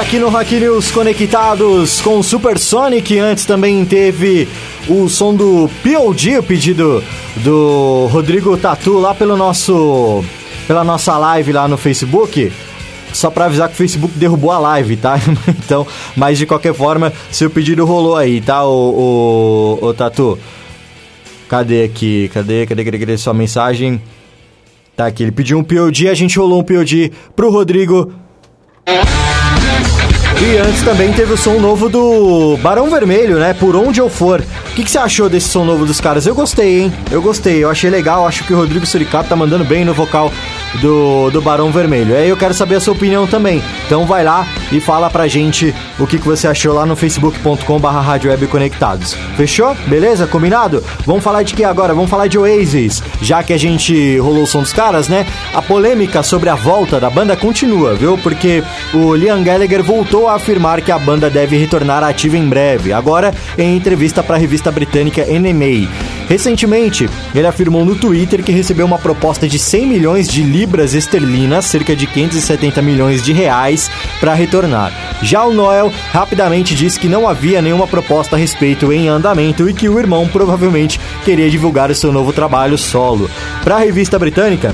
Aqui 0.04 0.20
no 0.20 0.28
Rock 0.28 0.60
News 0.60 0.92
Conectados 0.92 2.02
com 2.02 2.20
o 2.20 2.24
Super 2.24 2.60
Sonic. 2.60 3.18
Antes 3.18 3.46
também 3.46 3.86
teve 3.86 4.50
o 4.90 5.08
som 5.08 5.34
do 5.34 5.70
POD, 5.82 6.40
o 6.40 6.44
pedido 6.44 7.02
do 7.38 8.08
Rodrigo 8.12 8.58
Tatu 8.58 9.00
lá 9.00 9.16
pelo 9.16 9.38
nosso 9.38 10.24
pela 10.68 10.84
nossa 10.84 11.18
live 11.18 11.54
lá 11.54 11.70
no 11.70 11.78
Facebook. 11.78 12.52
Só 13.14 13.30
pra 13.30 13.46
avisar 13.46 13.70
que 13.70 13.76
o 13.76 13.78
Facebook 13.78 14.18
derrubou 14.18 14.52
a 14.52 14.60
live, 14.60 14.98
tá? 14.98 15.18
Então, 15.48 15.88
mas 16.18 16.38
de 16.38 16.46
qualquer 16.46 16.74
forma, 16.74 17.14
seu 17.32 17.50
pedido 17.50 17.86
rolou 17.86 18.18
aí, 18.18 18.42
tá, 18.42 18.66
o, 18.66 19.80
o, 19.82 19.86
o 19.88 19.94
Tatu? 19.94 20.38
Cadê 21.48 21.84
aqui? 21.84 22.30
Cadê, 22.34 22.66
cadê, 22.66 22.84
cadê, 22.84 23.00
cadê 23.00 23.18
sua 23.18 23.34
mensagem? 23.34 24.02
Tá 24.98 25.06
aqui, 25.08 25.24
ele 25.24 25.32
pediu 25.32 25.58
um 25.58 25.64
POD, 25.64 26.10
a 26.10 26.14
gente 26.14 26.38
rolou 26.38 26.60
um 26.60 26.64
POD 26.64 27.12
pro 27.36 27.50
Rodrigo. 27.50 28.12
E 30.46 30.58
antes 30.58 30.84
também 30.84 31.14
teve 31.14 31.32
o 31.32 31.38
som 31.38 31.58
novo 31.58 31.88
do 31.88 32.58
Barão 32.58 32.90
Vermelho, 32.90 33.40
né? 33.40 33.54
Por 33.54 33.78
onde 33.78 34.02
eu 34.02 34.10
for. 34.10 34.42
O 34.42 34.76
que, 34.76 34.84
que 34.84 34.92
você 34.92 34.98
achou 34.98 35.30
desse 35.30 35.48
som 35.48 35.64
novo 35.64 35.86
dos 35.86 36.02
caras? 36.02 36.28
Eu 36.28 36.36
gostei, 36.36 36.82
hein? 36.82 36.94
Eu 37.10 37.22
gostei, 37.22 37.64
eu 37.64 37.70
achei 37.70 37.90
legal. 37.90 38.28
Acho 38.28 38.44
que 38.44 38.54
o 38.54 38.58
Rodrigo 38.58 38.86
Suricato 38.86 39.30
tá 39.30 39.38
mandando 39.38 39.64
bem 39.64 39.86
no 39.86 39.94
vocal 39.94 40.34
do, 40.82 41.30
do 41.30 41.42
Barão 41.42 41.72
Vermelho. 41.72 42.16
Aí 42.16 42.30
eu 42.30 42.38
quero 42.38 42.54
saber 42.54 42.76
a 42.76 42.80
sua 42.80 42.94
opinião 42.94 43.28
também. 43.28 43.62
Então 43.86 44.06
vai 44.06 44.24
lá 44.24 44.48
e 44.72 44.80
fala 44.80 45.10
pra 45.10 45.28
gente 45.28 45.74
o 46.00 46.08
que, 46.08 46.18
que 46.18 46.26
você 46.26 46.48
achou 46.48 46.74
lá 46.74 46.86
no 46.86 46.96
facebook.com.br 46.96 47.88
Rádio 47.88 48.32
Web 48.32 48.48
Conectados. 48.48 49.14
Fechou? 49.36 49.76
Beleza? 49.88 50.28
Combinado? 50.28 50.84
Vamos 51.06 51.24
falar 51.24 51.44
de 51.44 51.54
que 51.54 51.64
agora? 51.64 51.94
Vamos 51.94 52.10
falar 52.10 52.28
de 52.28 52.38
Oasis. 52.38 53.04
Já 53.22 53.44
que 53.44 53.54
a 53.54 53.58
gente 53.58 54.18
rolou 54.18 54.44
o 54.44 54.48
som 54.48 54.62
dos 54.62 54.74
caras, 54.74 55.08
né? 55.08 55.26
A 55.54 55.62
polêmica 55.62 56.24
sobre 56.24 56.50
a 56.50 56.56
volta 56.56 57.00
da 57.00 57.10
banda 57.10 57.36
continua, 57.36 57.96
viu? 57.96 58.18
Porque 58.18 58.64
o 58.94 59.16
Liam 59.16 59.44
Gallagher 59.44 59.84
voltou 59.84 60.28
a 60.28 60.36
afirmar 60.36 60.82
que 60.82 60.92
a 60.92 61.00
banda 61.00 61.30
deve 61.30 61.58
retornar 61.58 62.04
ativa 62.04 62.38
em 62.38 62.48
breve, 62.48 62.94
agora 62.94 63.34
em 63.58 63.76
entrevista 63.76 64.24
para 64.24 64.36
a 64.36 64.40
revista 64.40 64.72
britânica 64.72 65.26
NMA. 65.26 65.90
Recentemente, 66.28 67.10
ele 67.34 67.48
afirmou 67.48 67.86
no 67.86 67.96
Twitter 67.96 68.44
que 68.44 68.52
recebeu 68.52 68.86
uma 68.86 68.98
proposta 68.98 69.48
de 69.48 69.60
100 69.60 69.86
milhões 69.88 70.28
de 70.28 70.42
libras 70.42 70.94
esterlinas, 70.94 71.66
cerca 71.66 71.96
de 71.96 72.08
570 72.08 72.82
milhões 72.82 73.24
de 73.24 73.34
reais, 73.34 73.90
para 74.20 74.34
retornar. 74.34 74.92
Já 75.22 75.44
o 75.44 75.54
Noel 75.54 75.92
rapidamente 76.12 76.76
disse 76.76 77.00
que 77.00 77.08
não 77.08 77.28
havia 77.28 77.62
nenhuma 77.62 77.88
proposta 77.88 78.36
a 78.36 78.40
respeito 78.40 78.92
em 78.92 79.08
andamento 79.08 79.70
e 79.70 79.74
que 79.74 79.90
o 79.90 80.00
irmão 80.00 80.28
provavelmente 80.28 81.00
queria 81.24 81.50
divulgar 81.50 81.92
o 81.92 81.96
seu 81.96 82.12
novo 82.12 82.34
trabalho 82.34 82.78
solo. 82.78 83.30
Para 83.64 83.76
a 83.76 83.80
revista 83.80 84.18
britânica, 84.18 84.74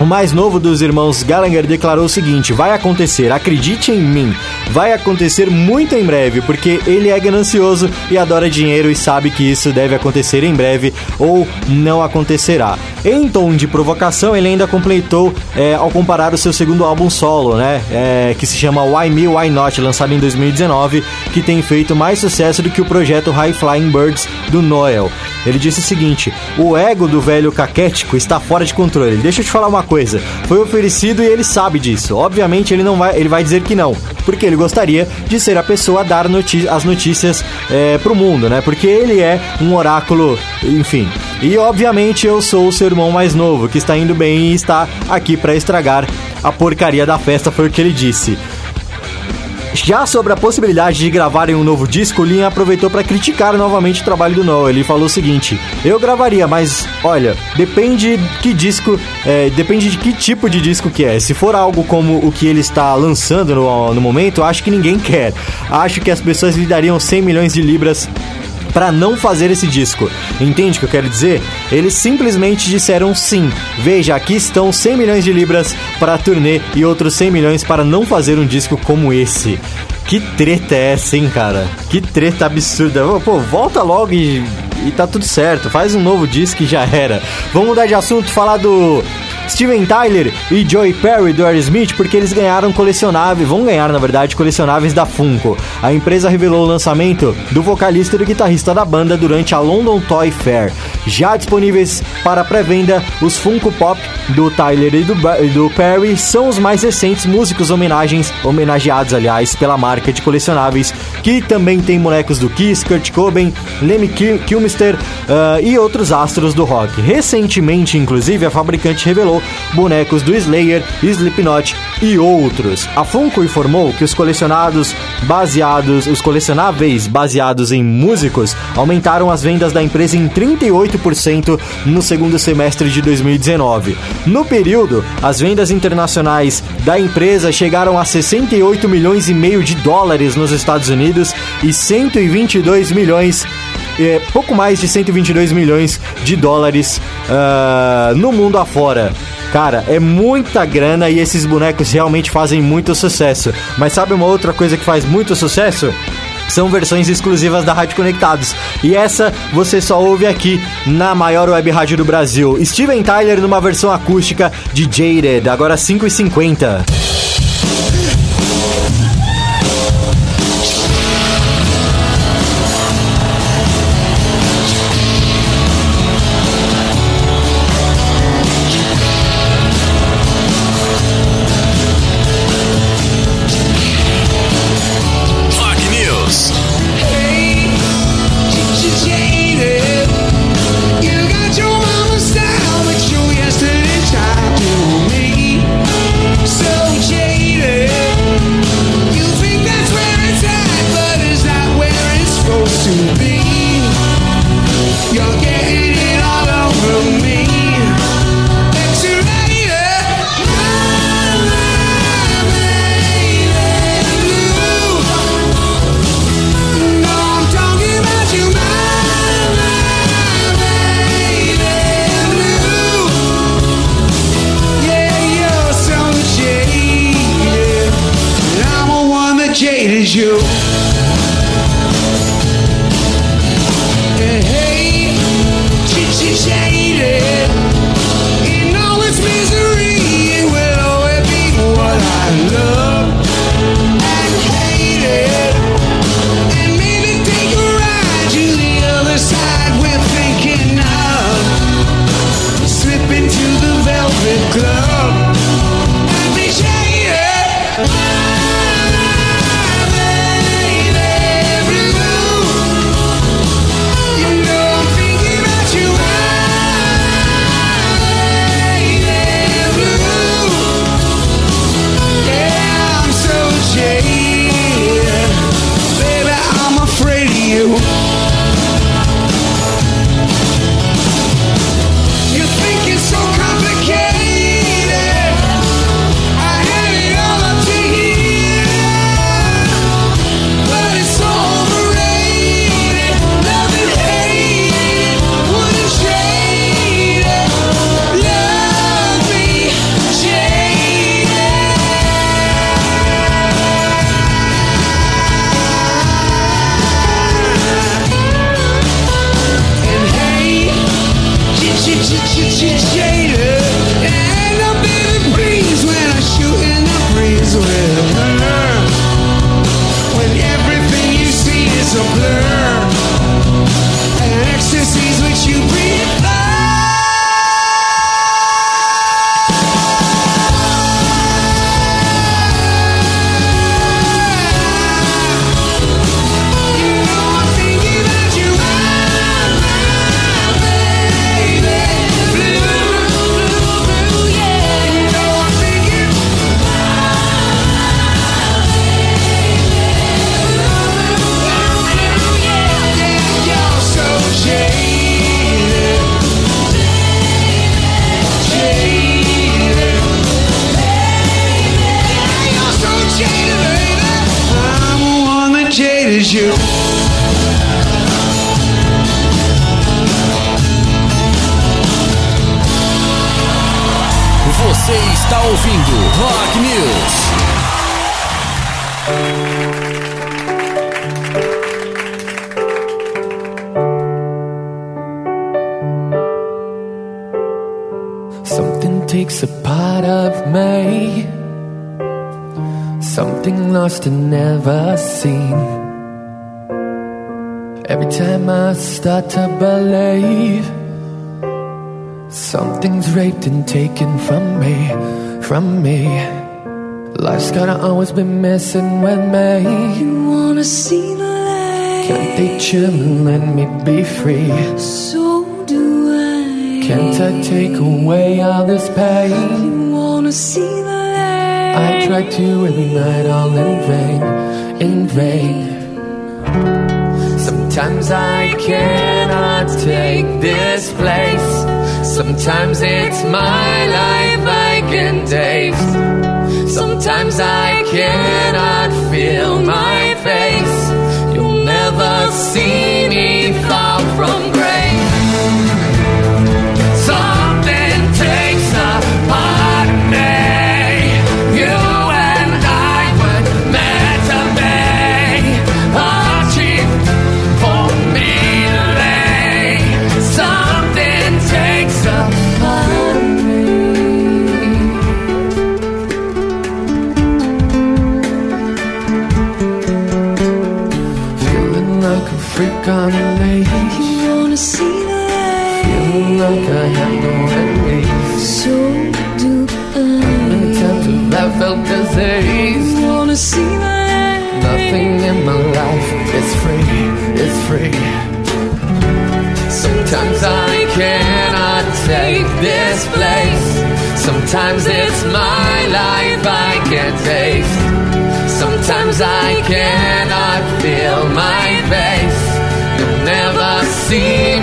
o 0.00 0.04
mais 0.04 0.32
novo 0.32 0.58
dos 0.58 0.82
irmãos 0.82 1.22
Gallagher 1.22 1.66
declarou 1.66 2.04
o 2.04 2.08
seguinte: 2.08 2.52
vai 2.52 2.72
acontecer, 2.72 3.32
acredite 3.32 3.92
em 3.92 4.00
mim, 4.00 4.34
vai 4.70 4.92
acontecer 4.92 5.50
muito 5.50 5.94
em 5.94 6.04
breve, 6.04 6.40
porque 6.42 6.80
ele 6.86 7.08
é 7.08 7.18
ganancioso 7.20 7.90
e 8.10 8.18
adora 8.18 8.50
dinheiro 8.50 8.90
e 8.90 8.96
sabe 8.96 9.30
que 9.30 9.48
isso 9.48 9.72
deve 9.72 9.94
acontecer 9.94 10.44
em 10.44 10.54
breve 10.54 10.92
ou 11.18 11.46
não 11.68 12.02
acontecerá. 12.02 12.78
Em 13.04 13.28
tom 13.28 13.54
de 13.54 13.66
provocação, 13.66 14.34
ele 14.34 14.48
ainda 14.48 14.66
completou 14.66 15.34
é, 15.54 15.74
ao 15.74 15.90
comparar 15.90 16.32
o 16.32 16.38
seu 16.38 16.52
segundo 16.52 16.84
álbum 16.84 17.10
solo, 17.10 17.56
né? 17.56 17.82
é, 17.90 18.34
que 18.38 18.46
se 18.46 18.56
chama 18.56 18.82
Why 18.82 19.10
Me, 19.10 19.28
Why 19.28 19.50
Not, 19.50 19.80
lançado 19.80 20.12
em 20.12 20.18
2019, 20.18 21.04
que 21.32 21.42
tem 21.42 21.62
feito 21.62 21.94
mais 21.94 22.18
sucesso 22.18 22.62
do 22.62 22.70
que 22.70 22.80
o 22.80 22.84
projeto 22.84 23.30
High 23.30 23.52
Flying 23.52 23.90
Birds 23.90 24.28
do 24.48 24.60
Noel. 24.60 25.10
Ele 25.46 25.58
disse 25.58 25.80
o 25.80 25.82
seguinte: 25.82 26.32
o 26.58 26.76
ego 26.76 27.06
do 27.06 27.20
velho 27.20 27.52
caquético 27.52 28.16
está 28.16 28.40
fora 28.40 28.64
de 28.64 28.74
controle. 28.74 29.16
Deixa 29.16 29.40
eu 29.40 29.44
te 29.44 29.50
falar 29.50 29.68
uma 29.68 29.83
coisa. 29.84 30.20
Foi 30.46 30.58
oferecido 30.58 31.22
e 31.22 31.26
ele 31.26 31.44
sabe 31.44 31.78
disso. 31.78 32.16
Obviamente 32.16 32.72
ele 32.72 32.82
não 32.82 32.96
vai, 32.96 33.16
ele 33.16 33.28
vai 33.28 33.42
dizer 33.42 33.62
que 33.62 33.74
não, 33.74 33.94
porque 34.24 34.46
ele 34.46 34.56
gostaria 34.56 35.06
de 35.28 35.38
ser 35.38 35.56
a 35.56 35.62
pessoa 35.62 36.00
a 36.00 36.04
dar 36.04 36.26
as 36.70 36.84
notícias 36.84 37.44
é, 37.70 37.98
pro 37.98 38.14
mundo, 38.14 38.48
né? 38.48 38.60
Porque 38.60 38.86
ele 38.86 39.20
é 39.20 39.40
um 39.60 39.74
oráculo, 39.74 40.38
enfim. 40.62 41.08
E 41.42 41.56
obviamente 41.58 42.26
eu 42.26 42.40
sou 42.40 42.68
o 42.68 42.72
seu 42.72 42.86
irmão 42.86 43.10
mais 43.10 43.34
novo, 43.34 43.68
que 43.68 43.78
está 43.78 43.96
indo 43.96 44.14
bem 44.14 44.50
e 44.50 44.54
está 44.54 44.88
aqui 45.08 45.36
para 45.36 45.54
estragar 45.54 46.06
a 46.42 46.52
porcaria 46.52 47.06
da 47.06 47.18
festa, 47.18 47.50
foi 47.50 47.68
o 47.68 47.70
que 47.70 47.80
ele 47.80 47.92
disse. 47.92 48.36
Já 49.74 50.06
sobre 50.06 50.32
a 50.32 50.36
possibilidade 50.36 50.98
de 50.98 51.10
gravarem 51.10 51.56
um 51.56 51.64
novo 51.64 51.86
disco, 51.86 52.22
o 52.22 52.24
Liam 52.24 52.46
aproveitou 52.46 52.88
para 52.88 53.02
criticar 53.02 53.54
novamente 53.54 54.02
o 54.02 54.04
trabalho 54.04 54.36
do 54.36 54.44
Noel. 54.44 54.70
Ele 54.70 54.84
falou 54.84 55.06
o 55.06 55.08
seguinte: 55.08 55.60
Eu 55.84 55.98
gravaria, 55.98 56.46
mas 56.46 56.86
olha, 57.02 57.36
depende 57.56 58.18
que 58.40 58.54
disco, 58.54 58.98
é, 59.26 59.50
depende 59.50 59.90
de 59.90 59.98
que 59.98 60.12
tipo 60.12 60.48
de 60.48 60.60
disco 60.60 60.90
que 60.90 61.04
é. 61.04 61.18
Se 61.18 61.34
for 61.34 61.56
algo 61.56 61.82
como 61.82 62.24
o 62.24 62.30
que 62.30 62.46
ele 62.46 62.60
está 62.60 62.94
lançando 62.94 63.52
no, 63.56 63.92
no 63.92 64.00
momento, 64.00 64.44
acho 64.44 64.62
que 64.62 64.70
ninguém 64.70 64.96
quer. 64.96 65.34
Acho 65.68 66.00
que 66.00 66.10
as 66.10 66.20
pessoas 66.20 66.54
lhe 66.54 66.66
dariam 66.66 67.00
100 67.00 67.22
milhões 67.22 67.52
de 67.52 67.60
libras 67.60 68.08
para 68.72 68.90
não 68.90 69.16
fazer 69.16 69.50
esse 69.50 69.66
disco. 69.66 70.10
Entende 70.40 70.78
o 70.78 70.80
que 70.80 70.86
eu 70.86 70.90
quero 70.90 71.08
dizer? 71.08 71.40
Eles 71.70 71.94
simplesmente 71.94 72.68
disseram 72.68 73.14
sim. 73.14 73.50
Veja, 73.78 74.14
aqui 74.14 74.34
estão 74.34 74.72
100 74.72 74.96
milhões 74.96 75.24
de 75.24 75.32
libras 75.32 75.74
para 75.98 76.14
a 76.14 76.18
turnê 76.18 76.60
e 76.74 76.84
outros 76.84 77.14
100 77.14 77.30
milhões 77.30 77.64
para 77.64 77.84
não 77.84 78.04
fazer 78.06 78.38
um 78.38 78.46
disco 78.46 78.76
como 78.76 79.12
esse. 79.12 79.58
Que 80.06 80.20
treta 80.20 80.74
é 80.74 80.92
essa, 80.92 81.16
hein, 81.16 81.30
cara? 81.32 81.66
Que 81.88 82.00
treta 82.00 82.46
absurda. 82.46 83.02
Pô, 83.24 83.38
volta 83.38 83.82
logo 83.82 84.12
e, 84.12 84.44
e 84.86 84.92
tá 84.94 85.06
tudo 85.06 85.24
certo. 85.24 85.70
Faz 85.70 85.94
um 85.94 86.00
novo 86.00 86.26
disco 86.26 86.62
e 86.62 86.66
já 86.66 86.84
era. 86.84 87.22
Vamos 87.52 87.68
mudar 87.70 87.86
de 87.86 87.94
assunto, 87.94 88.30
falar 88.30 88.58
do 88.58 89.02
Steven 89.48 89.84
Tyler 89.86 90.32
e 90.50 90.64
Joey 90.68 90.92
Perry 90.94 91.32
do 91.32 91.44
Aerosmith 91.44 91.94
porque 91.96 92.16
eles 92.16 92.32
ganharam 92.32 92.72
colecionáveis, 92.72 93.48
vão 93.48 93.64
ganhar 93.64 93.92
na 93.92 93.98
verdade 93.98 94.34
colecionáveis 94.36 94.92
da 94.92 95.06
Funko. 95.06 95.56
A 95.82 95.92
empresa 95.92 96.28
revelou 96.28 96.64
o 96.64 96.68
lançamento 96.68 97.36
do 97.50 97.62
vocalista 97.62 98.16
e 98.16 98.18
do 98.18 98.24
guitarrista 98.24 98.74
da 98.74 98.84
banda 98.84 99.16
durante 99.16 99.54
a 99.54 99.58
London 99.60 100.00
Toy 100.00 100.30
Fair. 100.30 100.72
Já 101.06 101.36
disponíveis 101.36 102.02
para 102.22 102.44
pré-venda, 102.44 103.02
os 103.20 103.36
Funko 103.38 103.70
Pop 103.72 104.00
do 104.30 104.50
Tyler 104.50 104.94
e 104.94 105.02
do, 105.04 105.14
do 105.52 105.70
Perry 105.70 106.16
são 106.16 106.48
os 106.48 106.58
mais 106.58 106.82
recentes 106.82 107.26
músicos 107.26 107.70
homenagens, 107.70 108.32
homenageados 108.42 109.12
aliás 109.12 109.54
pela 109.54 109.76
marca 109.76 110.12
de 110.12 110.22
colecionáveis, 110.22 110.92
que 111.22 111.40
também 111.42 111.80
tem 111.80 111.98
bonecos 112.00 112.38
do 112.38 112.48
Kiss, 112.48 112.84
Kurt 112.84 113.10
Cobain, 113.12 113.52
Lemmy 113.82 114.08
Kil- 114.08 114.38
Kilmister 114.40 114.96
ah, 115.28 115.60
e 115.60 115.78
outros 115.78 116.12
astros 116.12 116.54
do 116.54 116.64
rock. 116.64 117.00
Recentemente, 117.00 117.98
inclusive, 117.98 118.46
a 118.46 118.50
fabricante 118.50 119.04
revelou 119.06 119.33
bonecos 119.74 120.22
do 120.22 120.34
Slayer, 120.34 120.82
Slipknot 121.02 121.76
e 122.02 122.18
outros. 122.18 122.88
A 122.96 123.04
Funko 123.04 123.42
informou 123.42 123.92
que 123.92 124.04
os 124.04 124.14
colecionados 124.14 124.94
baseados, 125.24 126.06
os 126.06 126.20
colecionáveis 126.20 127.06
baseados 127.06 127.72
em 127.72 127.82
músicos 127.82 128.56
aumentaram 128.76 129.30
as 129.30 129.42
vendas 129.42 129.72
da 129.72 129.82
empresa 129.82 130.16
em 130.16 130.28
38% 130.28 131.58
no 131.86 132.02
segundo 132.02 132.38
semestre 132.38 132.90
de 132.90 133.00
2019. 133.02 133.96
No 134.26 134.44
período, 134.44 135.04
as 135.22 135.40
vendas 135.40 135.70
internacionais 135.70 136.62
da 136.84 136.98
empresa 136.98 137.52
chegaram 137.52 137.98
a 137.98 138.04
68 138.04 138.88
milhões 138.88 139.28
e 139.28 139.34
meio 139.34 139.62
de 139.62 139.74
dólares 139.76 140.36
nos 140.36 140.50
Estados 140.50 140.88
Unidos 140.88 141.34
e 141.62 141.72
122 141.72 142.92
milhões 142.92 143.46
é, 143.98 144.20
pouco 144.32 144.54
mais 144.54 144.80
de 144.80 144.88
122 144.88 145.52
milhões 145.52 146.00
de 146.24 146.36
dólares 146.36 147.00
ah, 147.28 148.12
no 148.16 148.32
mundo 148.32 148.58
afora. 148.58 149.12
Cara, 149.52 149.84
é 149.86 150.00
muita 150.00 150.64
grana 150.64 151.08
e 151.08 151.20
esses 151.20 151.46
bonecos 151.46 151.92
realmente 151.92 152.30
fazem 152.30 152.60
muito 152.60 152.94
sucesso. 152.94 153.52
Mas 153.78 153.92
sabe 153.92 154.12
uma 154.12 154.26
outra 154.26 154.52
coisa 154.52 154.76
que 154.76 154.84
faz 154.84 155.04
muito 155.04 155.36
sucesso? 155.36 155.94
São 156.48 156.68
versões 156.68 157.08
exclusivas 157.08 157.64
da 157.64 157.72
Rádio 157.72 157.96
Conectados. 157.96 158.54
E 158.82 158.94
essa 158.94 159.32
você 159.52 159.80
só 159.80 160.00
ouve 160.00 160.26
aqui 160.26 160.60
na 160.86 161.14
maior 161.14 161.48
web 161.48 161.70
rádio 161.70 161.96
do 161.96 162.04
Brasil. 162.04 162.58
Steven 162.64 163.02
Tyler 163.02 163.40
numa 163.40 163.60
versão 163.60 163.92
acústica 163.92 164.52
de 164.72 164.84
Jaded, 164.84 165.48
agora 165.48 165.76
5h50. 165.76 166.84
Está 375.24 375.40
ouvindo 375.42 375.92
Rock 376.20 376.58
News. 376.58 377.14
Something 388.44 389.06
takes 389.06 389.42
a 389.42 389.46
part 389.62 390.04
of 390.04 390.46
me. 390.48 391.26
Something 393.00 393.72
lost 393.72 394.06
and 394.06 394.30
never 394.30 394.96
seen. 394.98 395.54
Every 397.86 398.10
time 398.10 398.50
I 398.50 398.74
start 398.74 399.30
to 399.30 399.48
believe 399.58 400.83
something's 402.54 403.10
raped 403.16 403.48
and 403.48 403.66
taken 403.66 404.16
from 404.26 404.44
me, 404.60 404.76
from 405.42 405.82
me. 405.82 405.98
Life's 407.28 407.50
gotta 407.50 407.76
always 407.86 408.12
be 408.12 408.22
messing 408.22 409.02
with 409.02 409.22
me. 409.34 409.48
You 409.98 410.12
wanna 410.30 410.62
see 410.62 411.14
the 411.14 411.30
light? 411.48 412.04
Can't 412.06 412.32
they 412.38 412.50
chill 412.60 412.94
and 413.06 413.24
let 413.24 413.42
me 413.56 413.64
be 413.88 414.04
free? 414.04 414.52
So 414.78 415.24
do 415.72 415.82
I. 416.14 416.86
Can't 416.86 417.18
I 417.28 417.30
take 417.42 417.76
away 417.92 418.40
all 418.40 418.64
this 418.64 418.86
pain? 419.00 419.32
You 419.64 419.90
wanna 419.98 420.30
see 420.30 420.74
the 420.88 420.94
light? 421.02 421.74
I 421.86 422.06
try 422.06 422.22
to 422.38 422.46
every 422.68 422.90
night, 423.02 423.26
all 423.36 423.52
in 423.64 423.74
vain, 423.90 424.22
in 424.86 425.08
vain. 425.18 425.56
Sometimes 427.48 428.12
I 428.12 428.54
cannot 428.68 429.66
take 429.90 430.28
this 430.40 430.92
place. 430.92 431.73
Sometimes 432.14 432.80
it's 432.80 433.24
my 433.24 433.86
life 434.00 434.46
I 434.46 434.82
can 434.92 435.26
taste. 435.26 436.72
Sometimes 436.72 437.40
I 437.40 437.82
cannot 437.90 438.90
feel 439.10 439.58
my 439.58 440.14
face. 440.22 441.34
You'll 441.34 441.64
never 441.64 442.30
see 442.30 443.08
me 443.08 443.43
a 472.84 472.90
freak 472.90 472.94
on 472.94 473.12
a 473.12 473.24
leash. 473.40 473.98
You 473.98 474.36
wanna 474.36 474.56
see 474.56 474.84
the 474.84 475.14
light? 475.14 475.84
Feeling 475.84 476.38
like 476.38 476.68
I 476.68 476.86
have 476.98 477.14
no 477.22 477.34
enemies. 477.60 478.48
So 478.62 478.72
do 479.38 479.66
Many 480.48 480.70
I. 480.70 480.80
times 480.80 481.34
have 481.34 481.54
I 481.54 481.58
felt 481.58 481.86
disease. 481.86 483.00
You 483.00 483.06
wanna 483.06 483.36
see 483.36 483.64
the 483.64 483.78
light? 483.78 484.60
Nothing 484.62 485.20
in 485.20 485.44
my 485.44 485.60
life 485.80 486.10
is 486.40 486.50
free, 486.62 486.88
is 487.44 487.56
free. 487.68 487.94
Sometimes 489.70 490.42
I 490.42 490.86
cannot 490.98 491.84
take 492.06 492.46
this 492.60 493.06
place. 493.16 493.68
Sometimes 494.26 494.86
it's 494.86 495.24
my 495.24 495.86
life 496.00 496.46
I 496.46 496.72
can't 496.90 497.18
taste. 497.24 497.78
Sometimes 498.60 499.20
I 499.20 499.60
cannot 499.72 500.82
feel 500.82 501.28
my 501.28 501.82
face 501.90 502.13
see. 504.04 504.53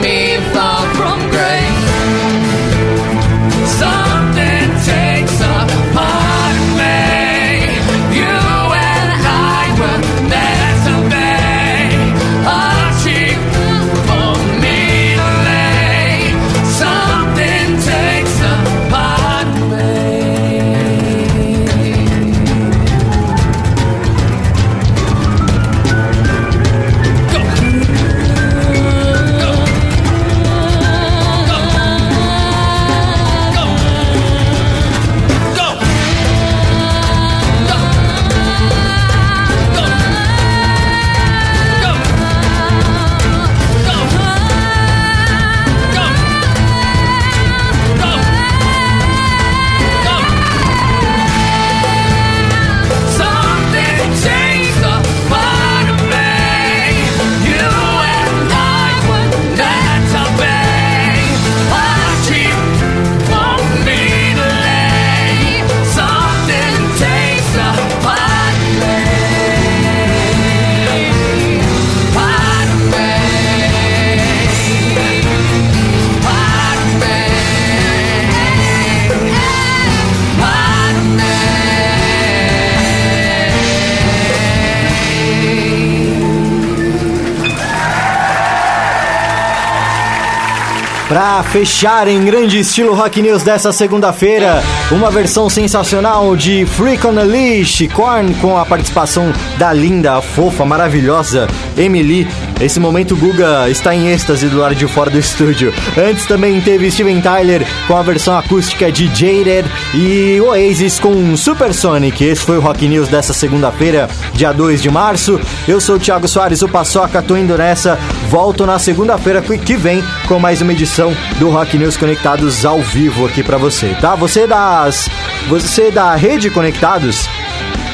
Pra 91.11 91.43
fechar 91.43 92.07
em 92.07 92.23
grande 92.23 92.59
estilo 92.59 92.95
Rock 92.95 93.21
News 93.21 93.43
dessa 93.43 93.73
segunda-feira, 93.73 94.63
uma 94.89 95.11
versão 95.11 95.49
sensacional 95.49 96.37
de 96.37 96.65
Freak 96.65 97.05
on 97.05 97.19
a 97.19 97.23
Leash, 97.23 97.85
Korn 97.93 98.33
com 98.35 98.57
a 98.57 98.65
participação 98.65 99.33
da 99.57 99.73
linda, 99.73 100.21
fofa, 100.21 100.63
maravilhosa 100.63 101.49
Emily. 101.75 102.25
Esse 102.61 102.79
momento 102.79 103.15
Guga 103.15 103.67
está 103.69 103.95
em 103.95 104.11
êxtase 104.11 104.47
do 104.47 104.59
lado 104.59 104.75
de 104.75 104.85
fora 104.87 105.09
do 105.09 105.17
estúdio. 105.17 105.73
Antes 105.97 106.25
também 106.25 106.61
teve 106.61 106.91
Steven 106.91 107.19
Tyler 107.19 107.65
com 107.87 107.97
a 107.97 108.03
versão 108.03 108.37
acústica 108.37 108.91
de 108.91 109.07
Jaded 109.07 109.67
e 109.95 110.39
Oasis 110.39 110.99
com 110.99 111.35
Supersonic. 111.35 112.23
Esse 112.23 112.43
foi 112.43 112.59
o 112.59 112.61
Rock 112.61 112.87
News 112.87 113.07
dessa 113.07 113.33
segunda-feira, 113.33 114.07
dia 114.33 114.51
2 114.51 114.79
de 114.79 114.91
março. 114.91 115.41
Eu 115.67 115.81
sou 115.81 115.95
o 115.95 115.99
Thiago 115.99 116.27
Soares, 116.27 116.61
o 116.61 116.69
Paçoca, 116.69 117.21
tô 117.21 117.35
indo 117.35 117.57
nessa. 117.57 117.97
Volto 118.29 118.63
na 118.67 118.77
segunda-feira 118.77 119.41
que 119.41 119.75
vem 119.75 120.03
com 120.27 120.37
mais 120.37 120.61
uma 120.61 120.71
edição 120.71 121.15
do 121.39 121.49
Rock 121.49 121.77
News 121.79 121.97
Conectados 121.97 122.63
ao 122.63 122.79
vivo 122.79 123.25
aqui 123.25 123.41
pra 123.41 123.57
você, 123.57 123.95
tá? 123.99 124.13
Você 124.13 124.45
das 124.45 125.09
você 125.49 125.89
da 125.89 126.13
Rede 126.15 126.51
Conectados 126.51 127.27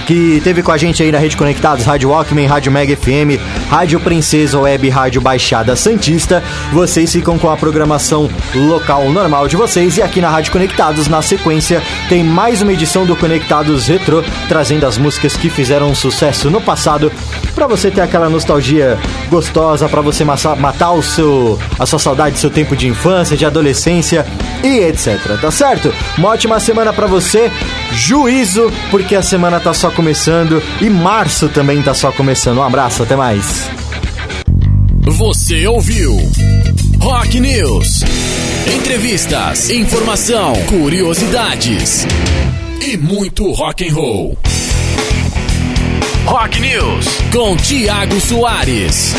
que 0.07 0.39
teve 0.41 0.63
com 0.63 0.71
a 0.71 0.77
gente 0.77 1.03
aí 1.03 1.11
na 1.11 1.17
Rede 1.17 1.35
Conectados, 1.35 1.83
Rádio 1.83 2.09
Walkman, 2.09 2.47
Rádio 2.47 2.71
Mega 2.71 2.95
FM, 2.95 3.37
Rádio 3.69 3.99
Princesa 3.99 4.57
Web, 4.57 4.87
Rádio 4.87 5.19
Baixada 5.19 5.75
Santista. 5.75 6.41
Vocês 6.71 7.11
ficam 7.11 7.37
com 7.37 7.49
a 7.49 7.57
programação 7.57 8.29
local 8.55 9.11
normal 9.11 9.49
de 9.49 9.57
vocês 9.57 9.97
e 9.97 10.01
aqui 10.01 10.21
na 10.21 10.29
Rádio 10.29 10.53
Conectados, 10.53 11.09
na 11.09 11.21
sequência, 11.21 11.83
tem 12.07 12.23
mais 12.23 12.61
uma 12.61 12.71
edição 12.71 13.05
do 13.05 13.17
Conectados 13.17 13.87
Retro, 13.87 14.23
trazendo 14.47 14.85
as 14.85 14.97
músicas 14.97 15.35
que 15.35 15.49
fizeram 15.49 15.93
sucesso 15.93 16.49
no 16.49 16.61
passado, 16.61 17.11
para 17.57 17.65
você 17.65 17.89
ter 17.89 18.01
aquela 18.01 18.29
nostalgia 18.29 18.99
gostosa, 19.31 19.89
para 19.89 19.99
você 19.99 20.23
matar 20.23 20.91
o 20.91 21.01
seu 21.01 21.57
a 21.79 21.87
sua 21.87 21.97
saudade 21.97 22.35
do 22.35 22.39
seu 22.39 22.51
tempo 22.51 22.75
de 22.75 22.87
infância, 22.87 23.35
de 23.35 23.47
adolescência 23.47 24.23
e 24.63 24.77
etc, 24.77 25.41
tá 25.41 25.49
certo? 25.49 25.91
Uma 26.19 26.29
ótima 26.29 26.59
semana 26.59 26.93
para 26.93 27.07
você. 27.07 27.51
Juízo, 27.93 28.71
porque 28.91 29.15
a 29.15 29.23
semana 29.23 29.59
tá 29.59 29.73
só 29.73 29.89
começando 29.89 30.61
e 30.79 30.87
março 30.87 31.49
também 31.49 31.81
tá 31.81 31.95
só 31.95 32.11
começando. 32.11 32.59
Um 32.59 32.63
abraço, 32.63 33.01
até 33.01 33.15
mais. 33.15 33.67
Você 35.01 35.65
ouviu 35.65 36.15
Rock 36.99 37.39
News. 37.39 38.03
Entrevistas, 38.71 39.71
informação, 39.71 40.53
curiosidades 40.67 42.05
e 42.85 42.95
muito 42.97 43.51
rock 43.51 43.89
and 43.89 43.93
roll. 43.95 44.37
Rock 46.27 46.59
News 46.59 47.07
com 47.31 47.55
Tiago 47.55 48.19
Soares. 48.19 49.13